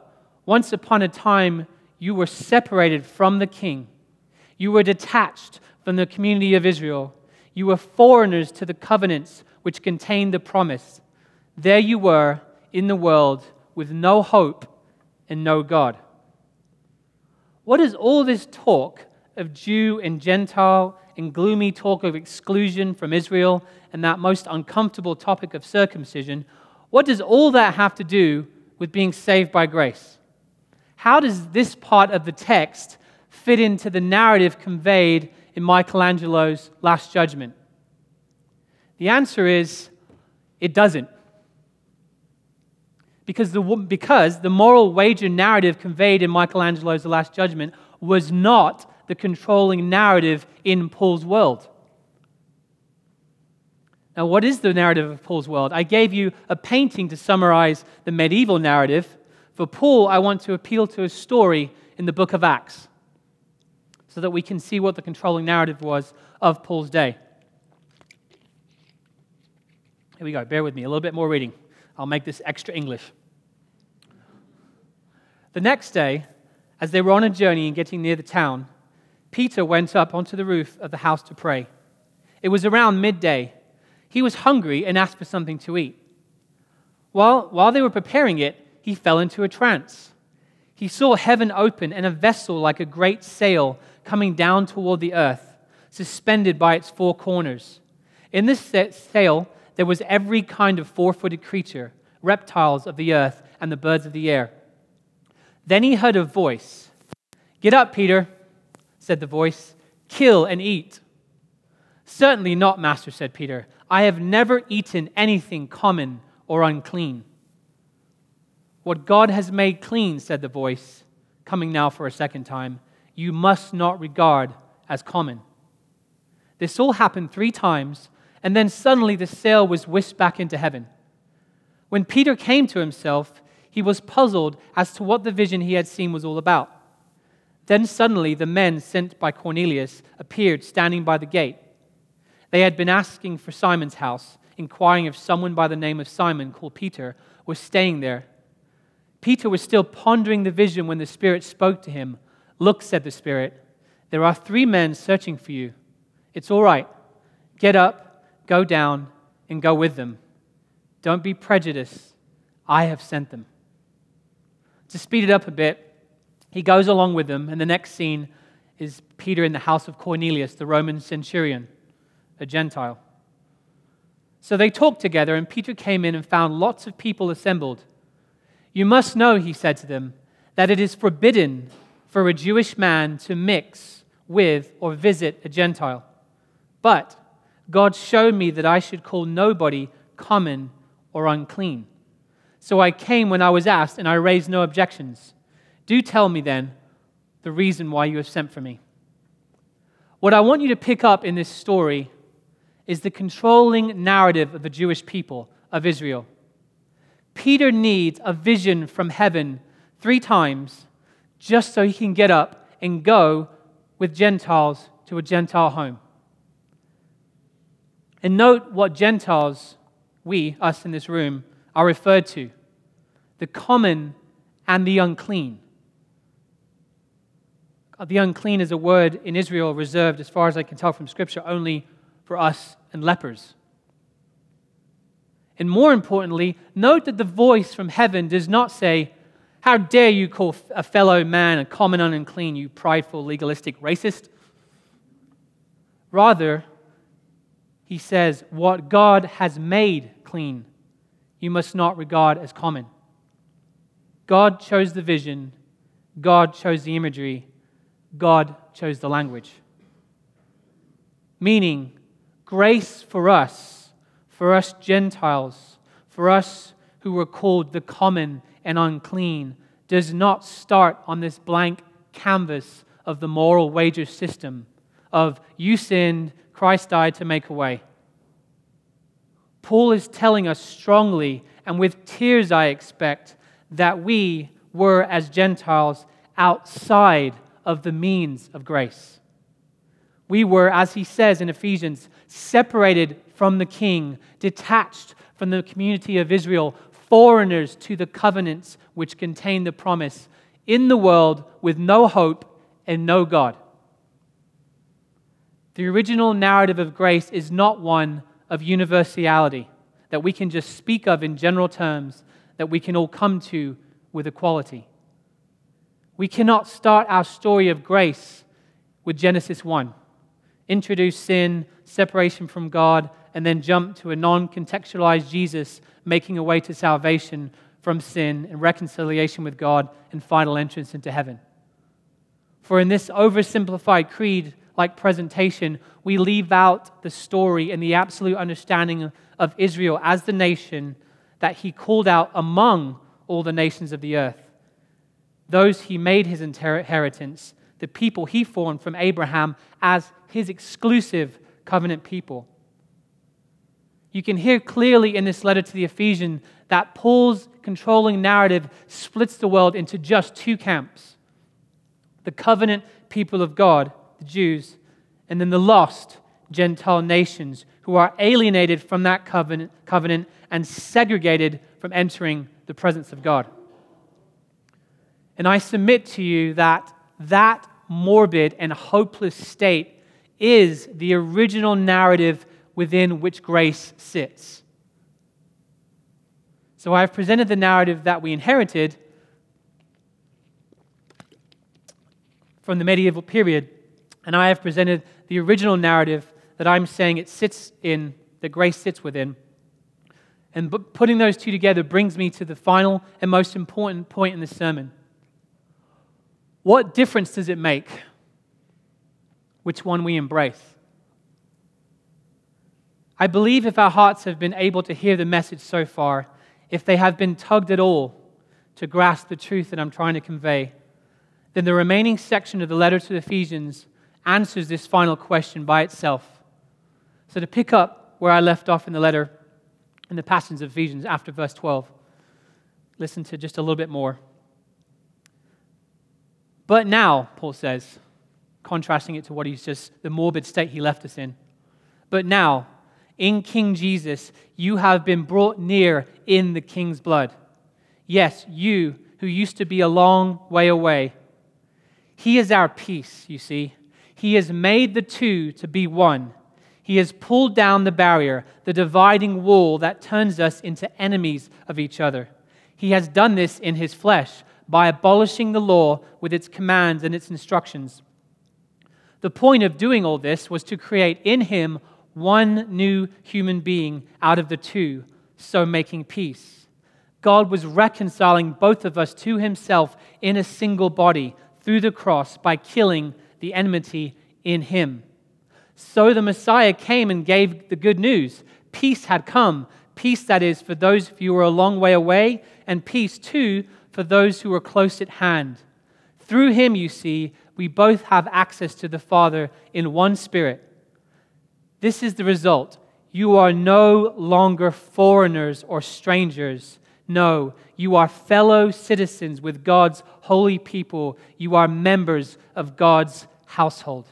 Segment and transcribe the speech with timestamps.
[0.46, 3.88] once upon a time, you were separated from the king.
[4.58, 7.14] You were detached from the community of Israel.
[7.54, 11.02] You were foreigners to the covenants which contained the promise.
[11.58, 12.42] There you were
[12.74, 13.44] in the world
[13.76, 14.68] with no hope
[15.30, 15.98] and no God.
[17.64, 19.06] What is all this talk
[19.38, 25.16] of Jew and Gentile and gloomy talk of exclusion from Israel and that most uncomfortable
[25.16, 26.46] topic of circumcision?
[26.90, 28.48] What does all that have to do
[28.78, 30.18] with being saved by grace?
[30.96, 32.98] How does this part of the text
[33.30, 37.54] fit into the narrative conveyed in Michelangelo's Last Judgment?
[38.98, 39.90] The answer is
[40.60, 41.10] it doesn't.
[43.26, 48.92] Because the, because the moral wager narrative conveyed in Michelangelo's The Last Judgment was not
[49.08, 51.68] the controlling narrative in Paul's world.
[54.16, 55.74] Now, what is the narrative of Paul's world?
[55.74, 59.18] I gave you a painting to summarize the medieval narrative.
[59.54, 62.88] For Paul, I want to appeal to a story in the book of Acts
[64.08, 67.18] so that we can see what the controlling narrative was of Paul's day.
[70.18, 70.46] Here we go.
[70.46, 70.84] Bear with me.
[70.84, 71.52] A little bit more reading.
[71.98, 73.04] I'll make this extra English.
[75.52, 76.26] The next day,
[76.80, 78.68] as they were on a journey and getting near the town,
[79.32, 81.68] Peter went up onto the roof of the house to pray.
[82.42, 83.54] It was around midday
[84.16, 86.02] he was hungry and asked for something to eat.
[87.12, 90.14] While, while they were preparing it, he fell into a trance.
[90.74, 95.14] He saw heaven open and a vessel like a great sail coming down toward the
[95.14, 95.58] earth,
[95.90, 97.82] suspended by its four corners.
[98.32, 101.92] In this sail, there was every kind of four footed creature,
[102.22, 104.50] reptiles of the earth, and the birds of the air.
[105.68, 106.90] Then he heard a voice
[107.60, 108.30] Get up, Peter,
[108.98, 109.76] said the voice,
[110.08, 111.02] kill and eat.
[112.06, 113.68] Certainly not, Master, said Peter.
[113.90, 117.24] I have never eaten anything common or unclean.
[118.84, 121.04] What God has made clean, said the voice,
[121.44, 122.80] coming now for a second time,
[123.16, 124.54] you must not regard
[124.90, 125.42] as common.
[126.58, 128.10] This all happened three times,
[128.44, 130.88] and then suddenly the sail was whisked back into heaven.
[131.90, 135.88] When Peter came to himself, he was puzzled as to what the vision he had
[135.88, 136.72] seen was all about.
[137.66, 141.58] Then suddenly the men sent by Cornelius appeared standing by the gate.
[142.56, 146.54] They had been asking for Simon's house, inquiring if someone by the name of Simon,
[146.54, 148.28] called Peter, was staying there.
[149.20, 152.18] Peter was still pondering the vision when the Spirit spoke to him.
[152.58, 153.62] Look, said the Spirit,
[154.10, 155.74] there are three men searching for you.
[156.34, 156.88] It's all right.
[157.60, 159.10] Get up, go down,
[159.50, 160.18] and go with them.
[161.02, 162.14] Don't be prejudiced.
[162.70, 163.48] I have sent them.
[164.88, 165.94] To speed it up a bit,
[166.52, 168.30] he goes along with them, and the next scene
[168.80, 171.68] is Peter in the house of Cornelius, the Roman centurion
[172.40, 173.00] a Gentile.
[174.42, 177.84] So they talked together, and Peter came in and found lots of people assembled.
[178.74, 180.14] You must know, he said to them,
[180.56, 181.70] that it is forbidden
[182.08, 186.04] for a Jewish man to mix with or visit a Gentile.
[186.82, 187.16] But
[187.70, 190.70] God showed me that I should call nobody common
[191.12, 191.88] or unclean.
[192.60, 195.34] So I came when I was asked, and I raised no objections.
[195.86, 196.74] Do tell me then
[197.42, 198.80] the reason why you have sent for me.
[200.20, 202.12] What I want you to pick up in this story
[202.88, 206.26] is the controlling narrative of the Jewish people of Israel.
[207.34, 209.60] Peter needs a vision from heaven
[210.00, 210.88] three times
[211.40, 213.50] just so he can get up and go
[214.00, 216.00] with Gentiles to a Gentile home.
[218.24, 219.78] And note what Gentiles,
[220.24, 221.44] we, us in this room,
[221.76, 222.50] are referred to
[223.38, 224.16] the common
[224.68, 225.60] and the unclean.
[228.04, 231.08] The unclean is a word in Israel reserved, as far as I can tell from
[231.08, 231.88] Scripture, only
[232.26, 233.54] for us and lepers.
[235.58, 239.14] And more importantly, note that the voice from heaven does not say,
[239.62, 244.28] How dare you call a fellow man a common unclean, you prideful, legalistic racist?
[246.12, 246.66] Rather,
[247.86, 250.66] he says, What God has made clean,
[251.40, 252.88] you must not regard as common.
[254.28, 255.54] God chose the vision,
[256.20, 257.48] God chose the imagery,
[258.18, 259.52] God chose the language.
[261.40, 261.94] Meaning,
[262.46, 263.90] grace for us,
[264.30, 270.98] for us Gentiles, for us who were called the common and unclean, does not start
[271.08, 271.82] on this blank
[272.14, 274.66] canvas of the moral wager system
[275.16, 277.82] of you sinned, Christ died to make a way.
[279.62, 283.38] Paul is telling us strongly, and with tears, I expect,
[283.72, 286.06] that we were, as Gentiles,
[286.38, 287.34] outside
[287.64, 289.22] of the means of grace.
[290.28, 296.18] We were, as he says in Ephesians, separated from the king, detached from the community
[296.18, 300.28] of Israel, foreigners to the covenants which contain the promise,
[300.66, 303.56] in the world with no hope and no God.
[305.76, 309.70] The original narrative of grace is not one of universality
[310.10, 312.24] that we can just speak of in general terms,
[312.58, 313.76] that we can all come to
[314.14, 314.88] with equality.
[316.16, 318.46] We cannot start our story of grace
[319.04, 319.94] with Genesis 1,
[320.68, 326.44] introduce sin, separation from God, and then jump to a non contextualized Jesus making a
[326.44, 331.40] way to salvation from sin and reconciliation with God and final entrance into heaven.
[332.62, 338.38] For in this oversimplified creed like presentation, we leave out the story and the absolute
[338.38, 340.96] understanding of Israel as the nation
[341.40, 344.42] that he called out among all the nations of the earth.
[345.48, 352.04] Those he made his inheritance, the people he formed from Abraham as his exclusive covenant
[352.04, 352.48] people.
[354.12, 359.38] You can hear clearly in this letter to the Ephesians that Paul's controlling narrative splits
[359.38, 361.18] the world into just two camps
[362.24, 364.78] the covenant people of God, the Jews,
[365.30, 366.18] and then the lost
[366.50, 373.12] Gentile nations who are alienated from that covenant, covenant and segregated from entering the presence
[373.12, 373.46] of God.
[375.38, 380.02] And I submit to you that that morbid and hopeless state
[380.40, 382.46] is the original narrative
[382.76, 384.64] within which grace sits.
[386.78, 388.96] So I have presented the narrative that we inherited
[392.62, 393.70] from the medieval period,
[394.26, 398.78] and I have presented the original narrative that I'm saying it sits in, that grace
[398.78, 399.36] sits within.
[400.54, 404.40] And putting those two together brings me to the final and most important point in
[404.40, 404.92] the sermon.
[406.66, 407.88] What difference does it make
[409.62, 410.60] which one we embrace?
[413.20, 416.28] I believe if our hearts have been able to hear the message so far,
[416.72, 418.20] if they have been tugged at all
[418.78, 420.74] to grasp the truth that I'm trying to convey,
[421.54, 423.86] then the remaining section of the letter to the Ephesians
[424.26, 426.42] answers this final question by itself.
[427.28, 429.30] So, to pick up where I left off in the letter,
[430.10, 431.92] in the passage of Ephesians after verse 12,
[432.98, 434.18] listen to just a little bit more.
[436.68, 438.00] But now, Paul says,
[438.64, 441.36] contrasting it to what he's just, the morbid state he left us in.
[442.10, 442.68] But now,
[443.18, 447.34] in King Jesus, you have been brought near in the King's blood.
[448.08, 451.14] Yes, you who used to be a long way away.
[452.16, 453.74] He is our peace, you see.
[454.14, 456.34] He has made the two to be one.
[456.82, 461.80] He has pulled down the barrier, the dividing wall that turns us into enemies of
[461.80, 462.30] each other.
[462.76, 467.14] He has done this in his flesh by abolishing the law with its commands and
[467.14, 468.02] its instructions.
[469.22, 471.80] The point of doing all this was to create in him
[472.14, 475.04] one new human being out of the two,
[475.38, 476.68] so making peace.
[477.22, 482.38] God was reconciling both of us to himself in a single body through the cross
[482.38, 485.04] by killing the enmity in him.
[485.76, 488.44] So the Messiah came and gave the good news.
[488.72, 489.68] Peace had come.
[489.96, 493.18] Peace, that is, for those of you who are a long way away, and peace,
[493.18, 493.64] too,
[493.96, 495.56] for those who are close at hand.
[496.20, 500.62] Through him, you see, we both have access to the Father in one spirit.
[501.80, 502.78] This is the result.
[503.14, 506.78] You are no longer foreigners or strangers.
[507.08, 511.18] No, you are fellow citizens with God's holy people.
[511.38, 514.10] You are members of God's household.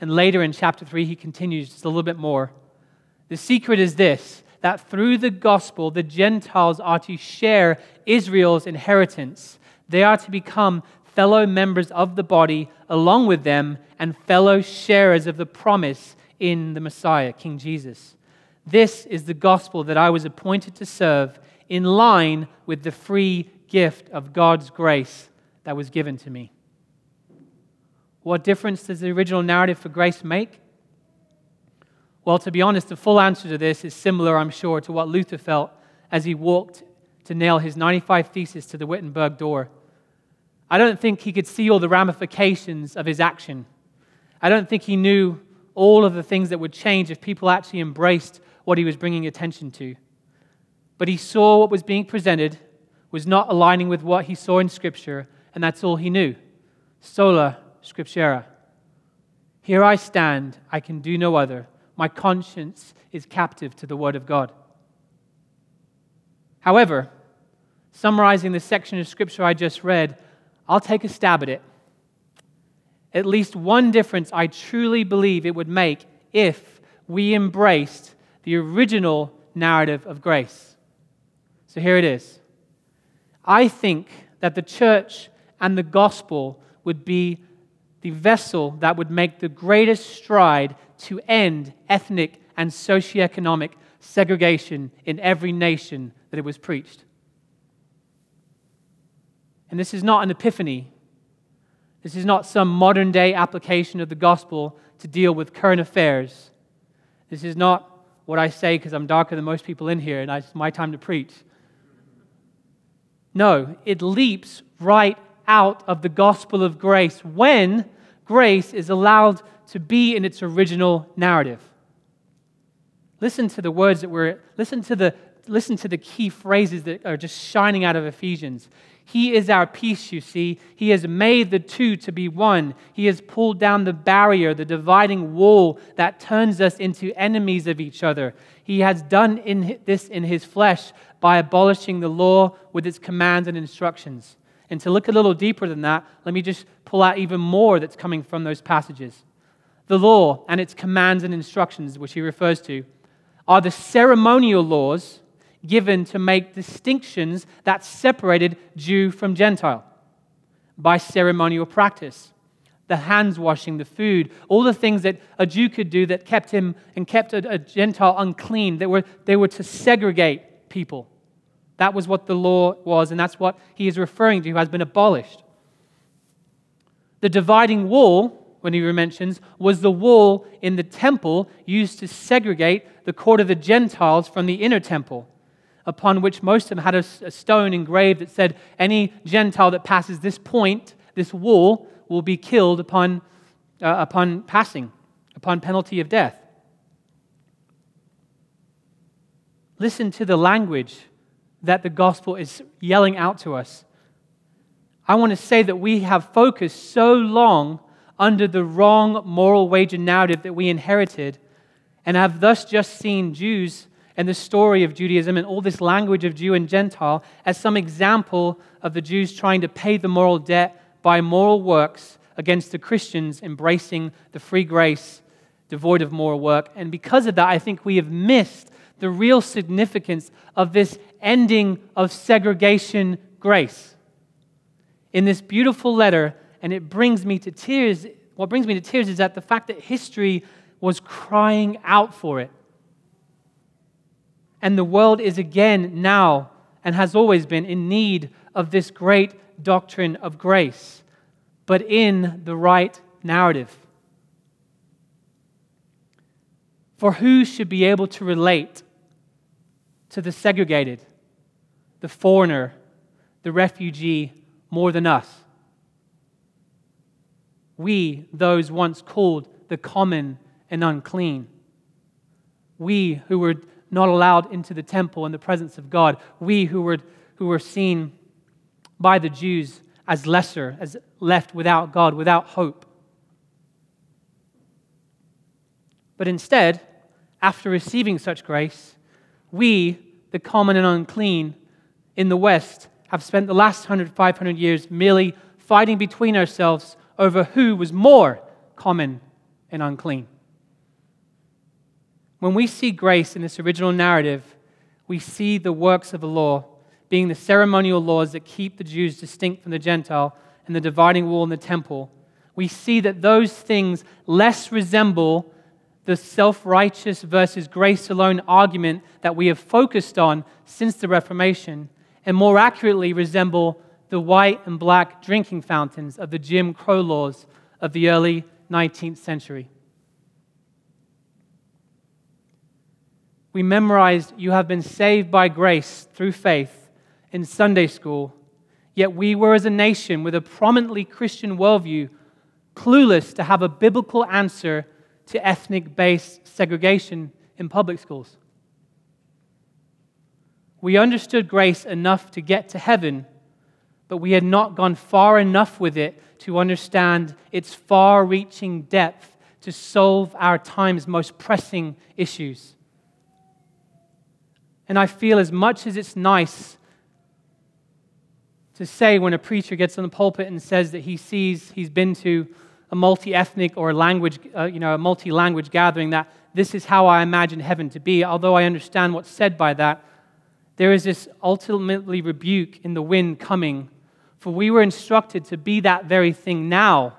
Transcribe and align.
And 0.00 0.10
later 0.10 0.42
in 0.42 0.50
chapter 0.50 0.84
3, 0.84 1.04
he 1.04 1.14
continues 1.14 1.68
just 1.68 1.84
a 1.84 1.88
little 1.88 2.02
bit 2.02 2.18
more. 2.18 2.50
The 3.28 3.36
secret 3.36 3.78
is 3.78 3.94
this 3.94 4.42
that 4.60 4.88
through 4.88 5.18
the 5.18 5.30
gospel, 5.30 5.90
the 5.90 6.02
Gentiles 6.02 6.80
are 6.80 6.98
to 7.00 7.16
share 7.16 7.78
Israel's 8.06 8.66
inheritance. 8.66 9.58
They 9.88 10.02
are 10.02 10.16
to 10.18 10.30
become 10.30 10.82
fellow 11.04 11.46
members 11.46 11.90
of 11.90 12.16
the 12.16 12.22
body 12.22 12.70
along 12.88 13.26
with 13.26 13.44
them 13.44 13.78
and 13.98 14.16
fellow 14.16 14.60
sharers 14.60 15.26
of 15.26 15.36
the 15.36 15.46
promise 15.46 16.16
in 16.38 16.74
the 16.74 16.80
Messiah, 16.80 17.32
King 17.32 17.58
Jesus. 17.58 18.16
This 18.66 19.06
is 19.06 19.24
the 19.24 19.34
gospel 19.34 19.84
that 19.84 19.96
I 19.96 20.10
was 20.10 20.24
appointed 20.24 20.74
to 20.76 20.86
serve 20.86 21.38
in 21.68 21.84
line 21.84 22.48
with 22.66 22.82
the 22.82 22.92
free 22.92 23.50
gift 23.68 24.08
of 24.10 24.32
God's 24.32 24.70
grace 24.70 25.28
that 25.64 25.76
was 25.76 25.90
given 25.90 26.16
to 26.18 26.30
me. 26.30 26.52
What 28.22 28.44
difference 28.44 28.82
does 28.82 29.00
the 29.00 29.10
original 29.12 29.42
narrative 29.42 29.78
for 29.78 29.88
grace 29.88 30.22
make? 30.22 30.60
Well, 32.24 32.38
to 32.40 32.50
be 32.50 32.62
honest, 32.62 32.88
the 32.88 32.96
full 32.96 33.20
answer 33.20 33.48
to 33.48 33.58
this 33.58 33.84
is 33.84 33.94
similar, 33.94 34.36
I'm 34.36 34.50
sure, 34.50 34.80
to 34.82 34.92
what 34.92 35.08
Luther 35.08 35.38
felt 35.38 35.70
as 36.12 36.24
he 36.24 36.34
walked 36.34 36.82
to 37.24 37.34
nail 37.34 37.58
his 37.58 37.76
95 37.76 38.28
Theses 38.28 38.66
to 38.66 38.76
the 38.76 38.86
Wittenberg 38.86 39.38
door. 39.38 39.70
I 40.70 40.78
don't 40.78 41.00
think 41.00 41.20
he 41.20 41.32
could 41.32 41.46
see 41.46 41.70
all 41.70 41.78
the 41.78 41.88
ramifications 41.88 42.96
of 42.96 43.06
his 43.06 43.20
action. 43.20 43.66
I 44.42 44.48
don't 44.48 44.68
think 44.68 44.82
he 44.82 44.96
knew 44.96 45.40
all 45.74 46.04
of 46.04 46.14
the 46.14 46.22
things 46.22 46.50
that 46.50 46.58
would 46.58 46.72
change 46.72 47.10
if 47.10 47.20
people 47.20 47.50
actually 47.50 47.80
embraced 47.80 48.40
what 48.64 48.78
he 48.78 48.84
was 48.84 48.96
bringing 48.96 49.26
attention 49.26 49.70
to. 49.72 49.94
But 50.98 51.08
he 51.08 51.16
saw 51.16 51.58
what 51.58 51.70
was 51.70 51.82
being 51.82 52.04
presented 52.04 52.58
was 53.10 53.26
not 53.26 53.50
aligning 53.50 53.88
with 53.88 54.02
what 54.02 54.26
he 54.26 54.34
saw 54.34 54.58
in 54.58 54.68
Scripture, 54.68 55.28
and 55.54 55.64
that's 55.64 55.82
all 55.82 55.96
he 55.96 56.10
knew. 56.10 56.36
Sola 57.00 57.58
Scriptura. 57.82 58.44
Here 59.62 59.82
I 59.82 59.96
stand, 59.96 60.58
I 60.70 60.80
can 60.80 61.00
do 61.00 61.18
no 61.18 61.36
other. 61.36 61.66
My 62.00 62.08
conscience 62.08 62.94
is 63.12 63.26
captive 63.26 63.76
to 63.76 63.86
the 63.86 63.94
Word 63.94 64.16
of 64.16 64.24
God. 64.24 64.52
However, 66.60 67.10
summarizing 67.92 68.52
the 68.52 68.58
section 68.58 68.98
of 68.98 69.06
Scripture 69.06 69.44
I 69.44 69.52
just 69.52 69.84
read, 69.84 70.16
I'll 70.66 70.80
take 70.80 71.04
a 71.04 71.10
stab 71.10 71.42
at 71.42 71.50
it. 71.50 71.62
At 73.12 73.26
least 73.26 73.54
one 73.54 73.90
difference 73.90 74.30
I 74.32 74.46
truly 74.46 75.04
believe 75.04 75.44
it 75.44 75.54
would 75.54 75.68
make 75.68 76.06
if 76.32 76.80
we 77.06 77.34
embraced 77.34 78.14
the 78.44 78.56
original 78.56 79.34
narrative 79.54 80.06
of 80.06 80.22
grace. 80.22 80.76
So 81.66 81.82
here 81.82 81.98
it 81.98 82.04
is. 82.04 82.38
I 83.44 83.68
think 83.68 84.08
that 84.38 84.54
the 84.54 84.62
church 84.62 85.28
and 85.60 85.76
the 85.76 85.82
gospel 85.82 86.62
would 86.82 87.04
be 87.04 87.40
the 88.00 88.08
vessel 88.08 88.70
that 88.78 88.96
would 88.96 89.10
make 89.10 89.40
the 89.40 89.50
greatest 89.50 90.08
stride 90.08 90.74
to 91.00 91.20
end 91.26 91.72
ethnic 91.88 92.40
and 92.56 92.70
socioeconomic 92.70 93.72
segregation 94.00 94.90
in 95.04 95.18
every 95.20 95.52
nation 95.52 96.12
that 96.30 96.38
it 96.38 96.44
was 96.44 96.58
preached. 96.58 97.04
And 99.70 99.78
this 99.78 99.94
is 99.94 100.02
not 100.02 100.22
an 100.22 100.30
epiphany. 100.30 100.92
This 102.02 102.16
is 102.16 102.24
not 102.24 102.46
some 102.46 102.68
modern 102.68 103.12
day 103.12 103.34
application 103.34 104.00
of 104.00 104.08
the 104.08 104.14
gospel 104.14 104.78
to 104.98 105.08
deal 105.08 105.34
with 105.34 105.52
current 105.52 105.80
affairs. 105.80 106.50
This 107.28 107.44
is 107.44 107.56
not 107.56 107.86
what 108.26 108.38
I 108.38 108.48
say 108.48 108.76
because 108.76 108.92
I'm 108.92 109.06
darker 109.06 109.36
than 109.36 109.44
most 109.44 109.64
people 109.64 109.88
in 109.88 110.00
here 110.00 110.20
and 110.20 110.30
it's 110.30 110.54
my 110.54 110.70
time 110.70 110.92
to 110.92 110.98
preach. 110.98 111.32
No, 113.32 113.76
it 113.84 114.02
leaps 114.02 114.62
right 114.80 115.16
out 115.46 115.82
of 115.88 116.02
the 116.02 116.08
gospel 116.08 116.62
of 116.62 116.78
grace 116.78 117.24
when 117.24 117.88
grace 118.24 118.72
is 118.72 118.90
allowed 118.90 119.42
to 119.70 119.80
be 119.80 120.16
in 120.16 120.24
its 120.24 120.42
original 120.42 121.06
narrative. 121.16 121.60
Listen 123.20 123.48
to 123.48 123.62
the 123.62 123.70
words 123.70 124.00
that 124.00 124.08
were, 124.08 124.40
listen 124.56 124.82
to 124.82 124.96
the, 124.96 125.14
listen 125.46 125.76
to 125.76 125.88
the 125.88 125.98
key 125.98 126.28
phrases 126.28 126.82
that 126.84 127.06
are 127.06 127.16
just 127.16 127.38
shining 127.38 127.84
out 127.84 127.94
of 127.94 128.04
Ephesians. 128.04 128.68
He 129.04 129.34
is 129.34 129.48
our 129.48 129.66
peace, 129.66 130.10
you 130.12 130.20
see. 130.20 130.58
He 130.74 130.90
has 130.90 131.06
made 131.06 131.50
the 131.50 131.58
two 131.58 131.96
to 131.98 132.12
be 132.12 132.28
one. 132.28 132.74
He 132.92 133.06
has 133.06 133.20
pulled 133.20 133.58
down 133.58 133.84
the 133.84 133.92
barrier, 133.92 134.54
the 134.54 134.64
dividing 134.64 135.34
wall 135.34 135.78
that 135.96 136.20
turns 136.20 136.60
us 136.60 136.76
into 136.76 137.12
enemies 137.16 137.66
of 137.66 137.80
each 137.80 138.02
other. 138.02 138.34
He 138.64 138.80
has 138.80 139.02
done 139.02 139.38
in 139.38 139.80
this 139.84 140.08
in 140.08 140.24
his 140.24 140.44
flesh 140.44 140.92
by 141.20 141.38
abolishing 141.38 142.00
the 142.00 142.08
law 142.08 142.56
with 142.72 142.86
its 142.86 142.98
commands 142.98 143.46
and 143.46 143.56
instructions. 143.56 144.36
And 144.68 144.80
to 144.80 144.90
look 144.90 145.08
a 145.08 145.12
little 145.12 145.34
deeper 145.34 145.68
than 145.68 145.82
that, 145.82 146.06
let 146.24 146.32
me 146.32 146.42
just 146.42 146.64
pull 146.84 147.02
out 147.02 147.18
even 147.18 147.40
more 147.40 147.78
that's 147.78 147.96
coming 147.96 148.22
from 148.22 148.44
those 148.44 148.60
passages. 148.60 149.24
The 149.90 149.98
law 149.98 150.44
and 150.48 150.60
its 150.60 150.72
commands 150.72 151.24
and 151.24 151.34
instructions, 151.34 151.98
which 151.98 152.12
he 152.12 152.20
refers 152.20 152.60
to, 152.60 152.84
are 153.48 153.60
the 153.60 153.72
ceremonial 153.72 154.62
laws 154.62 155.18
given 155.66 156.04
to 156.04 156.18
make 156.20 156.54
distinctions 156.54 157.44
that 157.64 157.84
separated 157.84 158.56
Jew 158.76 159.10
from 159.10 159.34
Gentile 159.34 159.84
by 160.78 160.96
ceremonial 160.96 161.66
practice. 161.66 162.32
The 162.86 162.98
hands 162.98 163.36
washing, 163.36 163.78
the 163.78 163.84
food, 163.84 164.30
all 164.46 164.62
the 164.62 164.72
things 164.72 165.02
that 165.02 165.20
a 165.40 165.44
Jew 165.44 165.68
could 165.68 165.90
do 165.90 166.06
that 166.06 166.24
kept 166.24 166.52
him 166.52 166.76
and 166.94 167.04
kept 167.04 167.32
a, 167.32 167.50
a 167.50 167.58
Gentile 167.58 168.14
unclean. 168.16 168.78
They 168.78 168.86
were, 168.86 169.02
they 169.24 169.34
were 169.34 169.48
to 169.48 169.64
segregate 169.64 170.68
people. 170.68 171.08
That 171.78 171.94
was 171.94 172.06
what 172.06 172.26
the 172.26 172.36
law 172.36 172.74
was, 172.84 173.10
and 173.10 173.18
that's 173.18 173.40
what 173.40 173.58
he 173.74 173.88
is 173.88 173.98
referring 173.98 174.44
to, 174.44 174.54
has 174.54 174.68
been 174.68 174.82
abolished. 174.82 175.42
The 177.22 177.28
dividing 177.28 177.88
wall 177.88 178.39
when 178.60 178.72
he 178.72 178.80
mentions, 178.80 179.40
was 179.58 179.80
the 179.80 179.90
wall 179.90 180.46
in 180.62 180.76
the 180.76 180.82
temple 180.82 181.48
used 181.66 181.98
to 181.98 182.08
segregate 182.08 183.04
the 183.04 183.12
court 183.12 183.40
of 183.40 183.48
the 183.48 183.54
Gentiles 183.54 184.28
from 184.28 184.46
the 184.46 184.54
inner 184.54 184.80
temple 184.80 185.28
upon 185.86 186.20
which 186.20 186.42
most 186.42 186.64
of 186.64 186.76
them 186.76 186.78
had 186.78 186.94
a, 186.94 187.04
a 187.22 187.30
stone 187.30 187.72
engraved 187.74 188.20
that 188.20 188.30
said, 188.30 188.56
Any 188.78 189.12
Gentile 189.24 189.70
that 189.72 189.84
passes 189.84 190.20
this 190.20 190.38
point, 190.38 190.94
this 191.14 191.32
wall, 191.32 191.88
will 192.08 192.22
be 192.22 192.36
killed 192.36 192.80
upon, 192.80 193.22
uh, 193.82 193.96
upon 193.98 194.42
passing, 194.42 194.92
upon 195.36 195.60
penalty 195.60 196.00
of 196.00 196.08
death. 196.08 196.36
Listen 199.78 200.10
to 200.12 200.24
the 200.24 200.36
language 200.36 201.00
that 201.62 201.82
the 201.82 201.90
gospel 201.90 202.36
is 202.36 202.62
yelling 202.80 203.16
out 203.16 203.38
to 203.38 203.54
us. 203.54 203.84
I 205.08 205.14
want 205.14 205.30
to 205.30 205.36
say 205.36 205.62
that 205.62 205.76
we 205.76 206.00
have 206.00 206.32
focused 206.32 206.92
so 206.92 207.14
long 207.14 207.80
under 208.20 208.46
the 208.46 208.62
wrong 208.62 209.22
moral 209.24 209.68
wager 209.68 209.98
narrative 209.98 210.42
that 210.42 210.52
we 210.52 210.68
inherited 210.68 211.38
and 212.04 212.16
have 212.16 212.38
thus 212.38 212.64
just 212.66 212.98
seen 212.98 213.34
Jews 213.34 213.88
and 214.16 214.28
the 214.28 214.34
story 214.34 214.84
of 214.84 214.94
Judaism 214.94 215.38
and 215.38 215.46
all 215.46 215.62
this 215.62 215.80
language 215.80 216.24
of 216.24 216.34
Jew 216.34 216.52
and 216.52 216.68
Gentile 216.68 217.24
as 217.46 217.56
some 217.56 217.76
example 217.76 218.60
of 218.82 218.92
the 218.92 219.00
Jews 219.00 219.34
trying 219.34 219.62
to 219.62 219.68
pay 219.68 219.96
the 219.96 220.08
moral 220.08 220.38
debt 220.38 221.00
by 221.02 221.22
moral 221.22 221.62
works 221.62 222.18
against 222.36 222.72
the 222.72 222.78
Christians 222.78 223.42
embracing 223.42 224.12
the 224.32 224.40
free 224.40 224.64
grace 224.64 225.22
devoid 225.70 226.02
of 226.02 226.12
moral 226.12 226.40
work. 226.40 226.68
And 226.76 226.90
because 226.90 227.26
of 227.26 227.36
that, 227.36 227.48
I 227.48 227.58
think 227.58 227.84
we 227.84 227.96
have 227.96 228.10
missed 228.10 228.70
the 228.98 229.08
real 229.08 229.40
significance 229.40 230.30
of 230.56 230.74
this 230.74 230.98
ending 231.22 231.78
of 231.96 232.12
segregation 232.12 233.16
grace. 233.38 233.94
In 235.12 235.24
this 235.24 235.40
beautiful 235.40 235.94
letter, 235.94 236.34
and 236.62 236.72
it 236.72 236.88
brings 236.88 237.24
me 237.24 237.38
to 237.40 237.50
tears, 237.50 238.06
what 238.36 238.48
brings 238.48 238.66
me 238.66 238.74
to 238.74 238.80
tears 238.80 239.08
is 239.08 239.18
that 239.18 239.34
the 239.34 239.40
fact 239.40 239.68
that 239.68 239.80
history 239.80 240.44
was 240.80 241.00
crying 241.00 241.78
out 241.84 242.14
for 242.14 242.40
it. 242.40 242.50
And 244.62 244.76
the 244.76 244.84
world 244.84 245.20
is 245.20 245.38
again 245.38 246.02
now 246.02 246.50
and 246.84 246.94
has 246.94 247.14
always 247.14 247.46
been 247.46 247.64
in 247.64 247.88
need 247.88 248.30
of 248.54 248.70
this 248.70 248.90
great 248.90 249.34
doctrine 249.62 250.16
of 250.16 250.38
grace, 250.38 251.02
but 251.66 251.82
in 251.82 252.42
the 252.44 252.56
right 252.56 253.00
narrative. 253.22 253.76
For 256.96 257.12
who 257.12 257.44
should 257.44 257.68
be 257.68 257.84
able 257.84 258.06
to 258.08 258.24
relate 258.24 258.82
to 260.10 260.20
the 260.20 260.32
segregated, 260.32 261.00
the 262.00 262.08
foreigner, 262.08 262.74
the 263.42 263.52
refugee 263.52 264.32
more 264.70 264.92
than 264.92 265.06
us? 265.06 265.26
We, 267.80 268.26
those 268.30 268.70
once 268.70 269.00
called 269.00 269.48
the 269.68 269.78
common 269.78 270.38
and 270.70 270.84
unclean. 270.84 271.48
We 272.76 273.22
who 273.28 273.38
were 273.38 273.54
not 273.90 274.10
allowed 274.10 274.52
into 274.52 274.74
the 274.74 274.82
temple 274.82 275.24
in 275.24 275.32
the 275.32 275.38
presence 275.38 275.78
of 275.78 275.88
God. 275.88 276.18
We 276.40 276.66
who 276.66 276.82
were, 276.82 276.98
who 277.36 277.46
were 277.46 277.58
seen 277.58 278.12
by 278.98 279.18
the 279.18 279.30
Jews 279.30 279.80
as 280.06 280.26
lesser, 280.26 280.76
as 280.78 280.98
left 281.20 281.54
without 281.54 281.90
God, 281.90 282.12
without 282.12 282.48
hope. 282.48 282.84
But 286.18 286.28
instead, 286.28 286.82
after 287.40 287.70
receiving 287.70 288.18
such 288.18 288.44
grace, 288.44 288.94
we, 289.50 289.98
the 290.32 290.38
common 290.38 290.76
and 290.76 290.84
unclean 290.84 291.54
in 292.14 292.28
the 292.28 292.36
West, 292.36 292.88
have 293.08 293.22
spent 293.22 293.46
the 293.46 293.54
last 293.54 293.88
100, 293.88 294.14
500 294.14 294.58
years 294.58 294.90
merely 294.90 295.34
fighting 295.56 295.96
between 295.96 296.36
ourselves 296.36 296.98
over 297.20 297.44
who 297.44 297.76
was 297.76 297.92
more 297.92 298.40
common 298.74 299.20
and 299.70 299.82
unclean. 299.82 300.26
When 302.38 302.54
we 302.54 302.66
see 302.66 302.90
grace 302.90 303.36
in 303.36 303.42
this 303.42 303.60
original 303.60 303.92
narrative, 303.92 304.56
we 305.06 305.18
see 305.18 305.58
the 305.58 305.72
works 305.72 306.14
of 306.14 306.22
the 306.22 306.26
law 306.26 306.64
being 307.10 307.28
the 307.28 307.34
ceremonial 307.34 308.00
laws 308.00 308.32
that 308.32 308.46
keep 308.46 308.78
the 308.78 308.84
Jews 308.84 309.20
distinct 309.20 309.62
from 309.62 309.72
the 309.72 309.78
Gentile 309.78 310.34
and 310.66 310.74
the 310.74 310.80
dividing 310.80 311.28
wall 311.28 311.44
in 311.44 311.50
the 311.50 311.56
temple. 311.56 312.10
We 312.56 312.68
see 312.68 313.00
that 313.00 313.20
those 313.20 313.52
things 313.52 314.02
less 314.26 314.72
resemble 314.72 315.52
the 316.06 316.16
self 316.16 316.64
righteous 316.64 317.20
versus 317.22 317.68
grace 317.68 318.08
alone 318.08 318.40
argument 318.48 319.02
that 319.20 319.36
we 319.36 319.48
have 319.48 319.58
focused 319.58 320.18
on 320.18 320.44
since 320.64 320.96
the 320.96 321.08
Reformation, 321.08 321.90
and 322.24 322.36
more 322.36 322.58
accurately 322.58 323.12
resemble 323.12 323.82
the 324.10 324.20
white 324.20 324.66
and 324.66 324.78
black 324.78 325.22
drinking 325.22 325.62
fountains 325.62 326.18
of 326.18 326.30
the 326.30 326.38
Jim 326.38 326.74
Crow 326.74 327.00
laws 327.00 327.46
of 327.80 327.92
the 327.92 328.10
early 328.10 328.44
19th 328.70 329.18
century. 329.18 329.70
we 333.52 333.62
memorized, 333.62 334.32
You 334.36 334.52
have 334.52 334.68
been 334.68 334.82
saved 334.82 335.30
by 335.30 335.48
grace 335.48 336.08
through 336.14 336.32
faith 336.32 336.88
in 337.32 337.44
Sunday 337.44 337.86
school, 337.86 338.34
yet 338.94 339.14
we 339.14 339.34
were, 339.34 339.54
as 339.54 339.64
a 339.64 339.70
nation 339.70 340.22
with 340.22 340.34
a 340.34 340.40
prominently 340.40 341.04
Christian 341.04 341.56
worldview, 341.56 342.10
clueless 342.74 343.34
to 343.34 343.44
have 343.44 343.62
a 343.62 343.68
biblical 343.68 344.24
answer 344.26 344.86
to 345.26 345.46
ethnic 345.46 345.96
based 345.96 346.46
segregation 346.46 347.32
in 347.56 347.68
public 347.68 347.98
schools. 347.98 348.36
We 350.80 350.96
understood 350.96 351.48
grace 351.48 351.84
enough 351.84 352.30
to 352.32 352.40
get 352.40 352.70
to 352.70 352.78
heaven, 352.78 353.26
but 354.10 354.16
we 354.16 354.32
had 354.32 354.42
not 354.42 354.74
gone 354.74 354.96
far 354.96 355.38
enough 355.38 355.78
with 355.78 355.96
it 355.96 356.20
to 356.40 356.58
understand 356.58 357.32
its 357.52 357.72
far 357.72 358.24
reaching 358.24 358.82
depth 358.82 359.36
to 359.60 359.70
solve 359.70 360.34
our 360.36 360.58
time's 360.58 361.06
most 361.06 361.38
pressing 361.38 361.94
issues. 362.16 362.74
And 364.88 364.98
I 364.98 365.06
feel 365.06 365.38
as 365.38 365.52
much 365.52 365.86
as 365.86 365.96
it's 365.96 366.16
nice 366.16 366.76
to 368.74 368.84
say 368.84 369.20
when 369.20 369.32
a 369.32 369.38
preacher 369.38 369.76
gets 369.76 369.96
on 369.96 370.02
the 370.02 370.10
pulpit 370.10 370.48
and 370.48 370.60
says 370.60 370.90
that 370.90 371.02
he 371.02 371.16
sees 371.16 371.70
he's 371.70 371.90
been 371.90 372.14
to 372.16 372.48
a 372.90 372.96
multi-ethnic 372.96 373.76
or 373.76 373.90
a 373.90 373.94
language, 373.94 374.40
uh, 374.56 374.64
you 374.64 374.80
know, 374.80 374.92
a 374.92 374.98
multi-language 374.98 375.70
gathering 375.70 376.10
that 376.10 376.28
this 376.52 376.74
is 376.74 376.86
how 376.86 377.06
I 377.06 377.22
imagine 377.22 377.60
heaven 377.60 377.88
to 377.90 378.00
be. 378.00 378.24
Although 378.24 378.56
I 378.56 378.64
understand 378.64 379.14
what's 379.14 379.30
said 379.30 379.56
by 379.56 379.72
that, 379.74 380.04
there 380.78 380.92
is 380.92 381.04
this 381.04 381.28
ultimately 381.40 382.22
rebuke 382.22 382.84
in 382.84 382.94
the 382.94 383.02
wind 383.02 383.38
coming. 383.38 383.88
For 384.40 384.52
we 384.52 384.70
were 384.70 384.82
instructed 384.82 385.44
to 385.46 385.56
be 385.56 385.80
that 385.80 386.06
very 386.06 386.32
thing 386.32 386.68
now. 386.68 387.16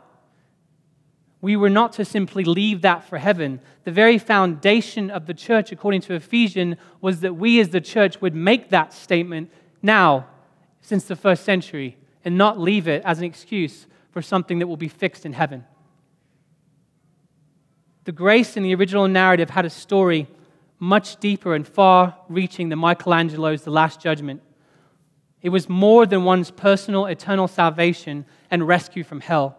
We 1.40 1.56
were 1.56 1.70
not 1.70 1.94
to 1.94 2.06
simply 2.06 2.44
leave 2.44 2.82
that 2.82 3.04
for 3.04 3.18
heaven. 3.20 3.62
The 3.84 3.92
very 3.92 4.18
foundation 4.18 5.10
of 5.10 5.28
the 5.28 5.34
church, 5.34 5.72
according 5.72 6.02
to 6.02 6.16
Ephesians, 6.16 6.76
was 7.00 7.22
that 7.22 7.36
we 7.36 7.60
as 7.60 7.70
the 7.70 7.82
church 7.82 8.22
would 8.22 8.36
make 8.36 8.70
that 8.70 8.92
statement 8.92 9.52
now 9.82 10.28
since 10.82 11.06
the 11.06 11.16
first 11.16 11.44
century 11.44 11.96
and 12.26 12.38
not 12.38 12.60
leave 12.60 12.88
it 12.88 13.04
as 13.06 13.20
an 13.20 13.26
excuse 13.26 13.86
for 14.12 14.22
something 14.22 14.60
that 14.60 14.68
will 14.68 14.78
be 14.78 14.88
fixed 14.88 15.26
in 15.26 15.34
heaven. 15.34 15.64
The 18.04 18.12
grace 18.12 18.58
in 18.58 18.64
the 18.64 18.74
original 18.74 19.08
narrative 19.08 19.52
had 19.52 19.66
a 19.66 19.70
story 19.70 20.28
much 20.80 21.18
deeper 21.18 21.54
and 21.54 21.68
far 21.68 22.18
reaching 22.30 22.70
than 22.70 22.80
Michelangelo's 22.80 23.62
The 23.62 23.70
Last 23.70 24.02
Judgment. 24.02 24.42
It 25.42 25.50
was 25.50 25.68
more 25.68 26.06
than 26.06 26.24
one's 26.24 26.52
personal 26.52 27.06
eternal 27.06 27.48
salvation 27.48 28.26
and 28.50 28.68
rescue 28.68 29.04
from 29.04 29.22
hell. 29.22 29.58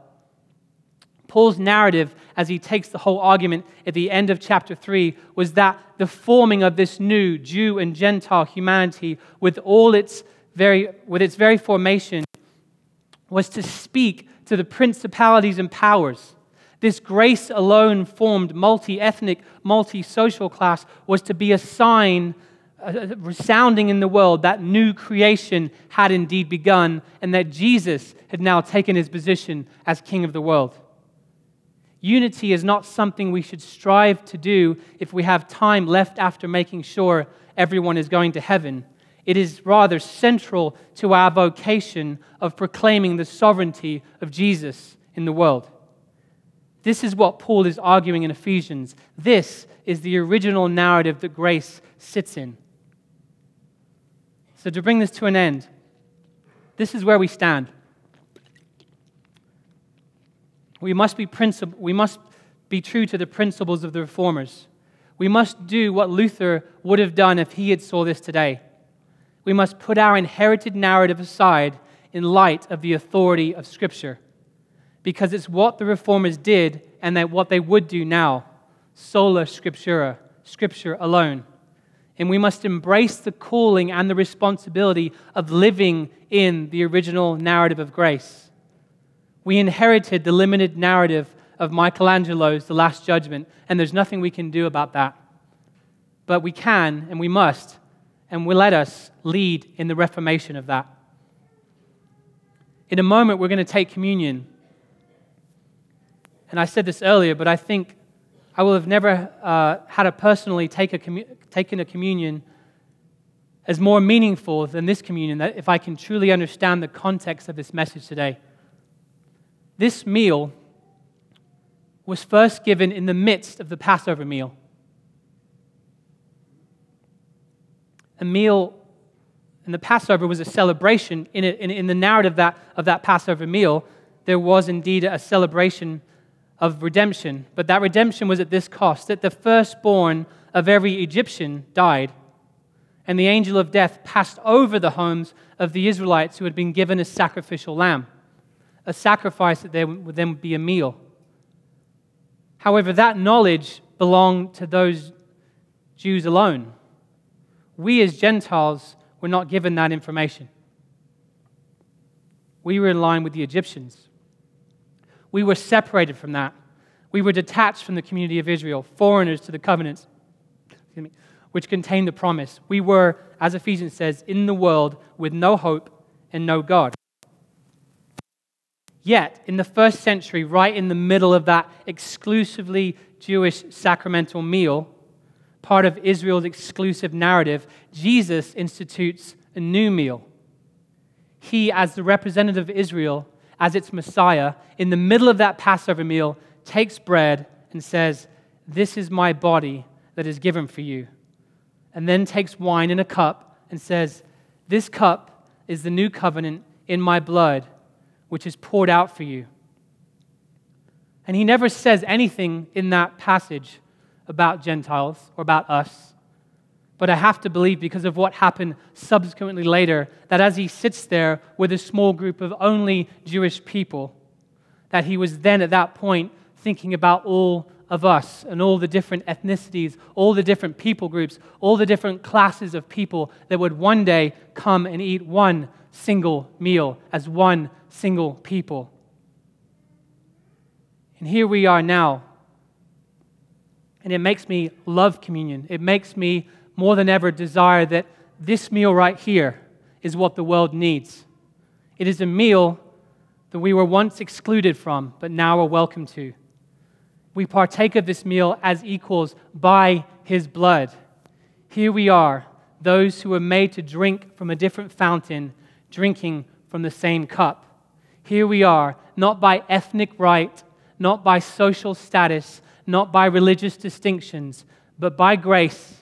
Paul's 1.26 1.58
narrative, 1.58 2.14
as 2.36 2.48
he 2.48 2.58
takes 2.58 2.88
the 2.88 2.98
whole 2.98 3.18
argument 3.18 3.64
at 3.86 3.94
the 3.94 4.10
end 4.10 4.28
of 4.28 4.38
chapter 4.38 4.74
3, 4.74 5.16
was 5.34 5.54
that 5.54 5.78
the 5.96 6.06
forming 6.06 6.62
of 6.62 6.76
this 6.76 7.00
new 7.00 7.38
Jew 7.38 7.78
and 7.78 7.96
Gentile 7.96 8.44
humanity 8.44 9.18
with 9.40 9.58
all 9.58 9.94
its 9.94 10.24
very, 10.54 10.88
with 11.06 11.22
its 11.22 11.34
very 11.34 11.56
formation 11.56 12.24
was 13.30 13.48
to 13.48 13.62
speak 13.62 14.28
to 14.44 14.56
the 14.56 14.64
principalities 14.64 15.58
and 15.58 15.70
powers. 15.70 16.34
This 16.80 17.00
grace 17.00 17.48
alone 17.48 18.04
formed 18.04 18.54
multi 18.54 19.00
ethnic, 19.00 19.38
multi 19.62 20.02
social 20.02 20.50
class 20.50 20.84
was 21.06 21.22
to 21.22 21.34
be 21.34 21.52
a 21.52 21.58
sign 21.58 22.34
Uh, 22.82 23.14
resounding 23.18 23.90
in 23.90 24.00
the 24.00 24.08
world 24.08 24.42
that 24.42 24.60
new 24.60 24.92
creation 24.92 25.70
had 25.88 26.10
indeed 26.10 26.48
begun 26.48 27.00
and 27.20 27.32
that 27.32 27.48
Jesus 27.48 28.16
had 28.26 28.40
now 28.40 28.60
taken 28.60 28.96
his 28.96 29.08
position 29.08 29.68
as 29.86 30.00
King 30.00 30.24
of 30.24 30.32
the 30.32 30.40
world. 30.40 30.76
Unity 32.00 32.52
is 32.52 32.64
not 32.64 32.84
something 32.84 33.30
we 33.30 33.40
should 33.40 33.62
strive 33.62 34.24
to 34.24 34.36
do 34.36 34.76
if 34.98 35.12
we 35.12 35.22
have 35.22 35.46
time 35.46 35.86
left 35.86 36.18
after 36.18 36.48
making 36.48 36.82
sure 36.82 37.28
everyone 37.56 37.96
is 37.96 38.08
going 38.08 38.32
to 38.32 38.40
heaven. 38.40 38.84
It 39.24 39.36
is 39.36 39.64
rather 39.64 40.00
central 40.00 40.76
to 40.96 41.14
our 41.14 41.30
vocation 41.30 42.18
of 42.40 42.56
proclaiming 42.56 43.16
the 43.16 43.24
sovereignty 43.24 44.02
of 44.20 44.32
Jesus 44.32 44.96
in 45.14 45.24
the 45.24 45.32
world. 45.32 45.70
This 46.82 47.04
is 47.04 47.14
what 47.14 47.38
Paul 47.38 47.64
is 47.64 47.78
arguing 47.78 48.24
in 48.24 48.32
Ephesians. 48.32 48.96
This 49.16 49.68
is 49.86 50.00
the 50.00 50.18
original 50.18 50.68
narrative 50.68 51.20
that 51.20 51.32
grace 51.32 51.80
sits 51.98 52.36
in. 52.36 52.56
So, 54.62 54.70
to 54.70 54.82
bring 54.82 54.98
this 54.98 55.10
to 55.12 55.26
an 55.26 55.34
end, 55.34 55.66
this 56.76 56.94
is 56.94 57.04
where 57.04 57.18
we 57.18 57.26
stand. 57.26 57.68
We 60.80 60.94
must 60.94 61.16
be, 61.16 61.26
princip- 61.26 61.76
we 61.78 61.92
must 61.92 62.20
be 62.68 62.80
true 62.80 63.06
to 63.06 63.18
the 63.18 63.26
principles 63.26 63.84
of 63.84 63.92
the 63.92 64.00
reformers. 64.00 64.66
We 65.18 65.28
must 65.28 65.66
do 65.66 65.92
what 65.92 66.10
Luther 66.10 66.64
would 66.82 66.98
have 66.98 67.14
done 67.14 67.38
if 67.38 67.52
he 67.52 67.70
had 67.70 67.82
saw 67.82 68.04
this 68.04 68.20
today 68.20 68.60
we 69.44 69.52
must 69.52 69.78
put 69.78 69.98
our 69.98 70.16
inherited 70.16 70.76
narrative 70.76 71.20
aside 71.20 71.78
in 72.12 72.22
light 72.22 72.70
of 72.70 72.80
the 72.80 72.92
authority 72.92 73.54
of 73.54 73.66
Scripture. 73.66 74.18
Because 75.02 75.32
it's 75.32 75.48
what 75.48 75.78
the 75.78 75.84
reformers 75.84 76.36
did 76.36 76.88
and 77.00 77.16
that 77.16 77.30
what 77.30 77.48
they 77.48 77.60
would 77.60 77.88
do 77.88 78.04
now 78.04 78.44
sola 78.94 79.44
scriptura, 79.44 80.18
Scripture 80.44 80.98
alone. 81.00 81.44
And 82.22 82.30
we 82.30 82.38
must 82.38 82.64
embrace 82.64 83.16
the 83.16 83.32
calling 83.32 83.90
and 83.90 84.08
the 84.08 84.14
responsibility 84.14 85.12
of 85.34 85.50
living 85.50 86.08
in 86.30 86.70
the 86.70 86.84
original 86.84 87.34
narrative 87.34 87.80
of 87.80 87.92
grace. 87.92 88.48
We 89.42 89.58
inherited 89.58 90.22
the 90.22 90.30
limited 90.30 90.76
narrative 90.76 91.34
of 91.58 91.72
Michelangelo's 91.72 92.66
The 92.66 92.74
Last 92.74 93.04
Judgment, 93.04 93.48
and 93.68 93.76
there's 93.76 93.92
nothing 93.92 94.20
we 94.20 94.30
can 94.30 94.52
do 94.52 94.66
about 94.66 94.92
that. 94.92 95.16
But 96.26 96.44
we 96.44 96.52
can 96.52 97.08
and 97.10 97.18
we 97.18 97.26
must 97.26 97.76
and 98.30 98.46
will 98.46 98.58
let 98.58 98.72
us 98.72 99.10
lead 99.24 99.66
in 99.76 99.88
the 99.88 99.96
reformation 99.96 100.54
of 100.54 100.66
that. 100.66 100.86
In 102.88 103.00
a 103.00 103.02
moment, 103.02 103.40
we're 103.40 103.48
going 103.48 103.58
to 103.58 103.64
take 103.64 103.90
communion. 103.90 104.46
And 106.52 106.60
I 106.60 106.66
said 106.66 106.86
this 106.86 107.02
earlier, 107.02 107.34
but 107.34 107.48
I 107.48 107.56
think 107.56 107.96
I 108.56 108.62
will 108.62 108.74
have 108.74 108.86
never 108.86 109.30
uh, 109.42 109.78
had 109.86 110.06
a 110.06 110.12
personally 110.12 110.68
take 110.68 110.92
a 110.92 110.98
commu- 110.98 111.26
taken 111.50 111.80
a 111.80 111.84
communion 111.84 112.42
as 113.66 113.78
more 113.78 114.00
meaningful 114.00 114.66
than 114.66 114.86
this 114.86 115.00
communion, 115.00 115.38
that 115.38 115.56
if 115.56 115.68
I 115.68 115.78
can 115.78 115.96
truly 115.96 116.32
understand 116.32 116.82
the 116.82 116.88
context 116.88 117.48
of 117.48 117.54
this 117.54 117.72
message 117.72 118.08
today. 118.08 118.38
This 119.78 120.04
meal 120.04 120.52
was 122.04 122.24
first 122.24 122.64
given 122.64 122.90
in 122.90 123.06
the 123.06 123.14
midst 123.14 123.60
of 123.60 123.68
the 123.68 123.76
Passover 123.76 124.24
meal. 124.24 124.52
a 128.22 128.24
meal, 128.24 128.72
and 129.64 129.74
the 129.74 129.78
Passover 129.78 130.26
was 130.26 130.40
a 130.40 130.44
celebration. 130.44 131.28
In, 131.34 131.44
it, 131.44 131.58
in, 131.58 131.70
in 131.70 131.88
the 131.88 131.94
narrative 131.94 132.36
that, 132.36 132.56
of 132.76 132.84
that 132.86 133.02
Passover 133.02 133.46
meal, 133.46 133.84
there 134.24 134.38
was 134.38 134.68
indeed 134.68 135.04
a 135.04 135.18
celebration 135.18 136.00
of 136.62 136.82
redemption. 136.82 137.44
But 137.54 137.66
that 137.66 137.82
redemption 137.82 138.26
was 138.26 138.40
at 138.40 138.48
this 138.48 138.68
cost 138.68 139.08
that 139.08 139.20
the 139.20 139.30
firstborn 139.30 140.24
of 140.54 140.66
every 140.66 141.02
Egyptian 141.02 141.66
died, 141.74 142.10
and 143.06 143.18
the 143.18 143.26
angel 143.26 143.58
of 143.58 143.70
death 143.70 144.02
passed 144.02 144.38
over 144.42 144.78
the 144.78 144.92
homes 144.92 145.34
of 145.58 145.74
the 145.74 145.88
Israelites 145.88 146.38
who 146.38 146.46
had 146.46 146.54
been 146.54 146.72
given 146.72 146.98
a 146.98 147.04
sacrificial 147.04 147.76
lamb, 147.76 148.06
a 148.86 148.94
sacrifice 148.94 149.60
that 149.60 149.72
there 149.72 149.86
would 149.86 150.16
then 150.16 150.32
be 150.34 150.54
a 150.54 150.58
meal. 150.58 150.98
However, 152.56 152.94
that 152.94 153.18
knowledge 153.18 153.82
belonged 153.98 154.54
to 154.54 154.66
those 154.66 155.12
Jews 155.96 156.24
alone 156.24 156.72
we 157.76 158.02
as 158.02 158.16
Gentiles 158.16 158.96
were 159.20 159.28
not 159.28 159.48
given 159.48 159.74
that 159.76 159.92
information. 159.92 160.48
We 162.62 162.78
were 162.80 162.88
in 162.88 163.00
line 163.00 163.22
with 163.22 163.32
the 163.32 163.42
Egyptians. 163.42 164.08
We 165.32 165.42
were 165.42 165.54
separated 165.54 166.16
from 166.16 166.32
that. 166.32 166.54
We 167.10 167.22
were 167.22 167.32
detached 167.32 167.84
from 167.84 167.94
the 167.94 168.02
community 168.02 168.38
of 168.38 168.48
Israel, 168.48 168.82
foreigners 168.82 169.40
to 169.42 169.52
the 169.52 169.58
covenants, 169.58 170.06
me, 170.94 171.10
which 171.50 171.68
contained 171.68 172.06
the 172.06 172.12
promise. 172.12 172.60
We 172.68 172.80
were, 172.80 173.18
as 173.40 173.54
Ephesians 173.54 173.94
says, 173.94 174.22
in 174.26 174.46
the 174.46 174.54
world 174.54 174.96
with 175.18 175.32
no 175.32 175.56
hope 175.56 176.04
and 176.32 176.46
no 176.46 176.62
God. 176.62 176.94
Yet, 179.02 179.42
in 179.46 179.56
the 179.56 179.64
first 179.64 180.00
century, 180.00 180.44
right 180.44 180.74
in 180.74 180.88
the 180.88 180.94
middle 180.94 181.34
of 181.34 181.44
that 181.46 181.68
exclusively 181.86 182.96
Jewish 183.18 183.64
sacramental 183.70 184.42
meal, 184.42 184.88
part 185.60 185.84
of 185.84 185.98
Israel's 185.98 186.44
exclusive 186.44 187.12
narrative, 187.12 187.66
Jesus 187.92 188.54
institutes 188.54 189.34
a 189.54 189.60
new 189.60 189.90
meal. 189.90 190.26
He, 191.40 191.72
as 191.72 191.94
the 191.94 192.04
representative 192.04 192.70
of 192.70 192.76
Israel, 192.76 193.26
as 193.62 193.76
its 193.76 193.92
Messiah, 193.92 194.54
in 194.76 194.90
the 194.90 194.96
middle 194.96 195.28
of 195.28 195.38
that 195.38 195.56
Passover 195.56 196.02
meal, 196.02 196.36
takes 196.64 196.98
bread 196.98 197.46
and 197.70 197.82
says, 197.82 198.26
This 198.66 198.96
is 198.96 199.08
my 199.08 199.32
body 199.32 199.86
that 200.16 200.26
is 200.26 200.40
given 200.40 200.66
for 200.66 200.80
you. 200.80 201.06
And 201.94 202.08
then 202.08 202.24
takes 202.24 202.58
wine 202.58 202.90
in 202.90 202.98
a 202.98 203.04
cup 203.04 203.56
and 203.70 203.80
says, 203.80 204.24
This 204.66 204.88
cup 204.88 205.46
is 205.68 205.84
the 205.84 205.90
new 205.90 206.10
covenant 206.10 206.64
in 206.88 207.00
my 207.00 207.20
blood, 207.20 207.64
which 208.28 208.48
is 208.48 208.56
poured 208.56 208.90
out 208.90 209.16
for 209.16 209.22
you. 209.22 209.46
And 211.28 211.36
he 211.36 211.44
never 211.44 211.68
says 211.68 212.02
anything 212.08 212.66
in 212.74 212.90
that 212.90 213.16
passage 213.16 213.78
about 214.26 214.60
Gentiles 214.60 215.30
or 215.36 215.42
about 215.42 215.70
us. 215.70 216.11
But 217.02 217.10
I 217.10 217.16
have 217.16 217.40
to 217.40 217.50
believe, 217.50 217.80
because 217.80 218.04
of 218.04 218.16
what 218.16 218.34
happened 218.34 218.76
subsequently 218.94 219.64
later, 219.64 220.08
that 220.28 220.40
as 220.40 220.54
he 220.54 220.68
sits 220.68 221.04
there 221.04 221.42
with 221.58 221.72
a 221.72 221.76
small 221.76 222.12
group 222.12 222.40
of 222.40 222.54
only 222.60 223.08
Jewish 223.24 223.64
people, 223.64 224.14
that 224.90 225.06
he 225.06 225.16
was 225.16 225.40
then 225.40 225.62
at 225.62 225.70
that 225.70 225.96
point 225.96 226.30
thinking 226.58 226.94
about 226.94 227.26
all 227.26 227.68
of 227.90 228.04
us 228.04 228.44
and 228.48 228.62
all 228.62 228.78
the 228.78 228.86
different 228.86 229.26
ethnicities, 229.26 229.96
all 230.14 230.32
the 230.32 230.44
different 230.44 230.78
people 230.78 231.08
groups, 231.08 231.40
all 231.58 231.76
the 231.76 231.86
different 231.86 232.22
classes 232.22 232.72
of 232.72 232.88
people 232.88 233.32
that 233.48 233.58
would 233.58 233.72
one 233.72 234.04
day 234.04 234.32
come 234.54 234.86
and 234.86 235.02
eat 235.02 235.22
one 235.22 235.68
single 235.90 236.48
meal 236.60 236.98
as 237.10 237.28
one 237.28 237.68
single 237.88 238.34
people. 238.34 238.92
And 241.18 241.26
here 241.26 241.48
we 241.48 241.66
are 241.66 241.82
now. 241.82 242.22
And 244.04 244.12
it 244.12 244.18
makes 244.18 244.48
me 244.48 244.70
love 244.86 245.20
communion. 245.20 245.66
It 245.68 245.80
makes 245.80 246.16
me 246.16 246.48
more 246.76 246.96
than 246.96 247.08
ever 247.08 247.30
desire 247.30 247.86
that 247.86 248.06
this 248.40 248.72
meal 248.72 248.94
right 248.94 249.18
here 249.18 249.60
is 250.02 250.16
what 250.16 250.34
the 250.34 250.44
world 250.44 250.74
needs. 250.74 251.24
It 251.98 252.08
is 252.08 252.20
a 252.20 252.26
meal 252.26 252.80
that 253.50 253.58
we 253.58 253.72
were 253.72 253.84
once 253.84 254.20
excluded 254.20 254.76
from, 254.76 255.14
but 255.20 255.30
now 255.30 255.60
are 255.60 255.66
welcome 255.66 256.06
to. 256.06 256.32
We 257.34 257.46
partake 257.46 257.96
of 257.96 258.06
this 258.06 258.24
meal 258.24 258.58
as 258.62 258.84
equals 258.84 259.34
by 259.54 260.04
his 260.24 260.46
blood. 260.46 260.90
Here 261.68 261.92
we 261.92 262.08
are, 262.08 262.46
those 262.80 263.22
who 263.22 263.30
were 263.30 263.40
made 263.40 263.72
to 263.72 263.82
drink 263.82 264.36
from 264.36 264.50
a 264.50 264.56
different 264.56 264.92
fountain, 264.92 265.54
drinking 265.90 266.46
from 266.68 266.82
the 266.82 266.90
same 266.90 267.26
cup. 267.26 267.64
Here 268.22 268.46
we 268.46 268.62
are, 268.62 268.96
not 269.16 269.40
by 269.40 269.62
ethnic 269.68 270.10
right, 270.18 270.62
not 270.98 271.22
by 271.22 271.38
social 271.38 271.94
status, 271.94 272.62
not 272.86 273.12
by 273.12 273.26
religious 273.26 273.76
distinctions, 273.76 274.64
but 274.98 275.16
by 275.16 275.36
grace 275.36 276.01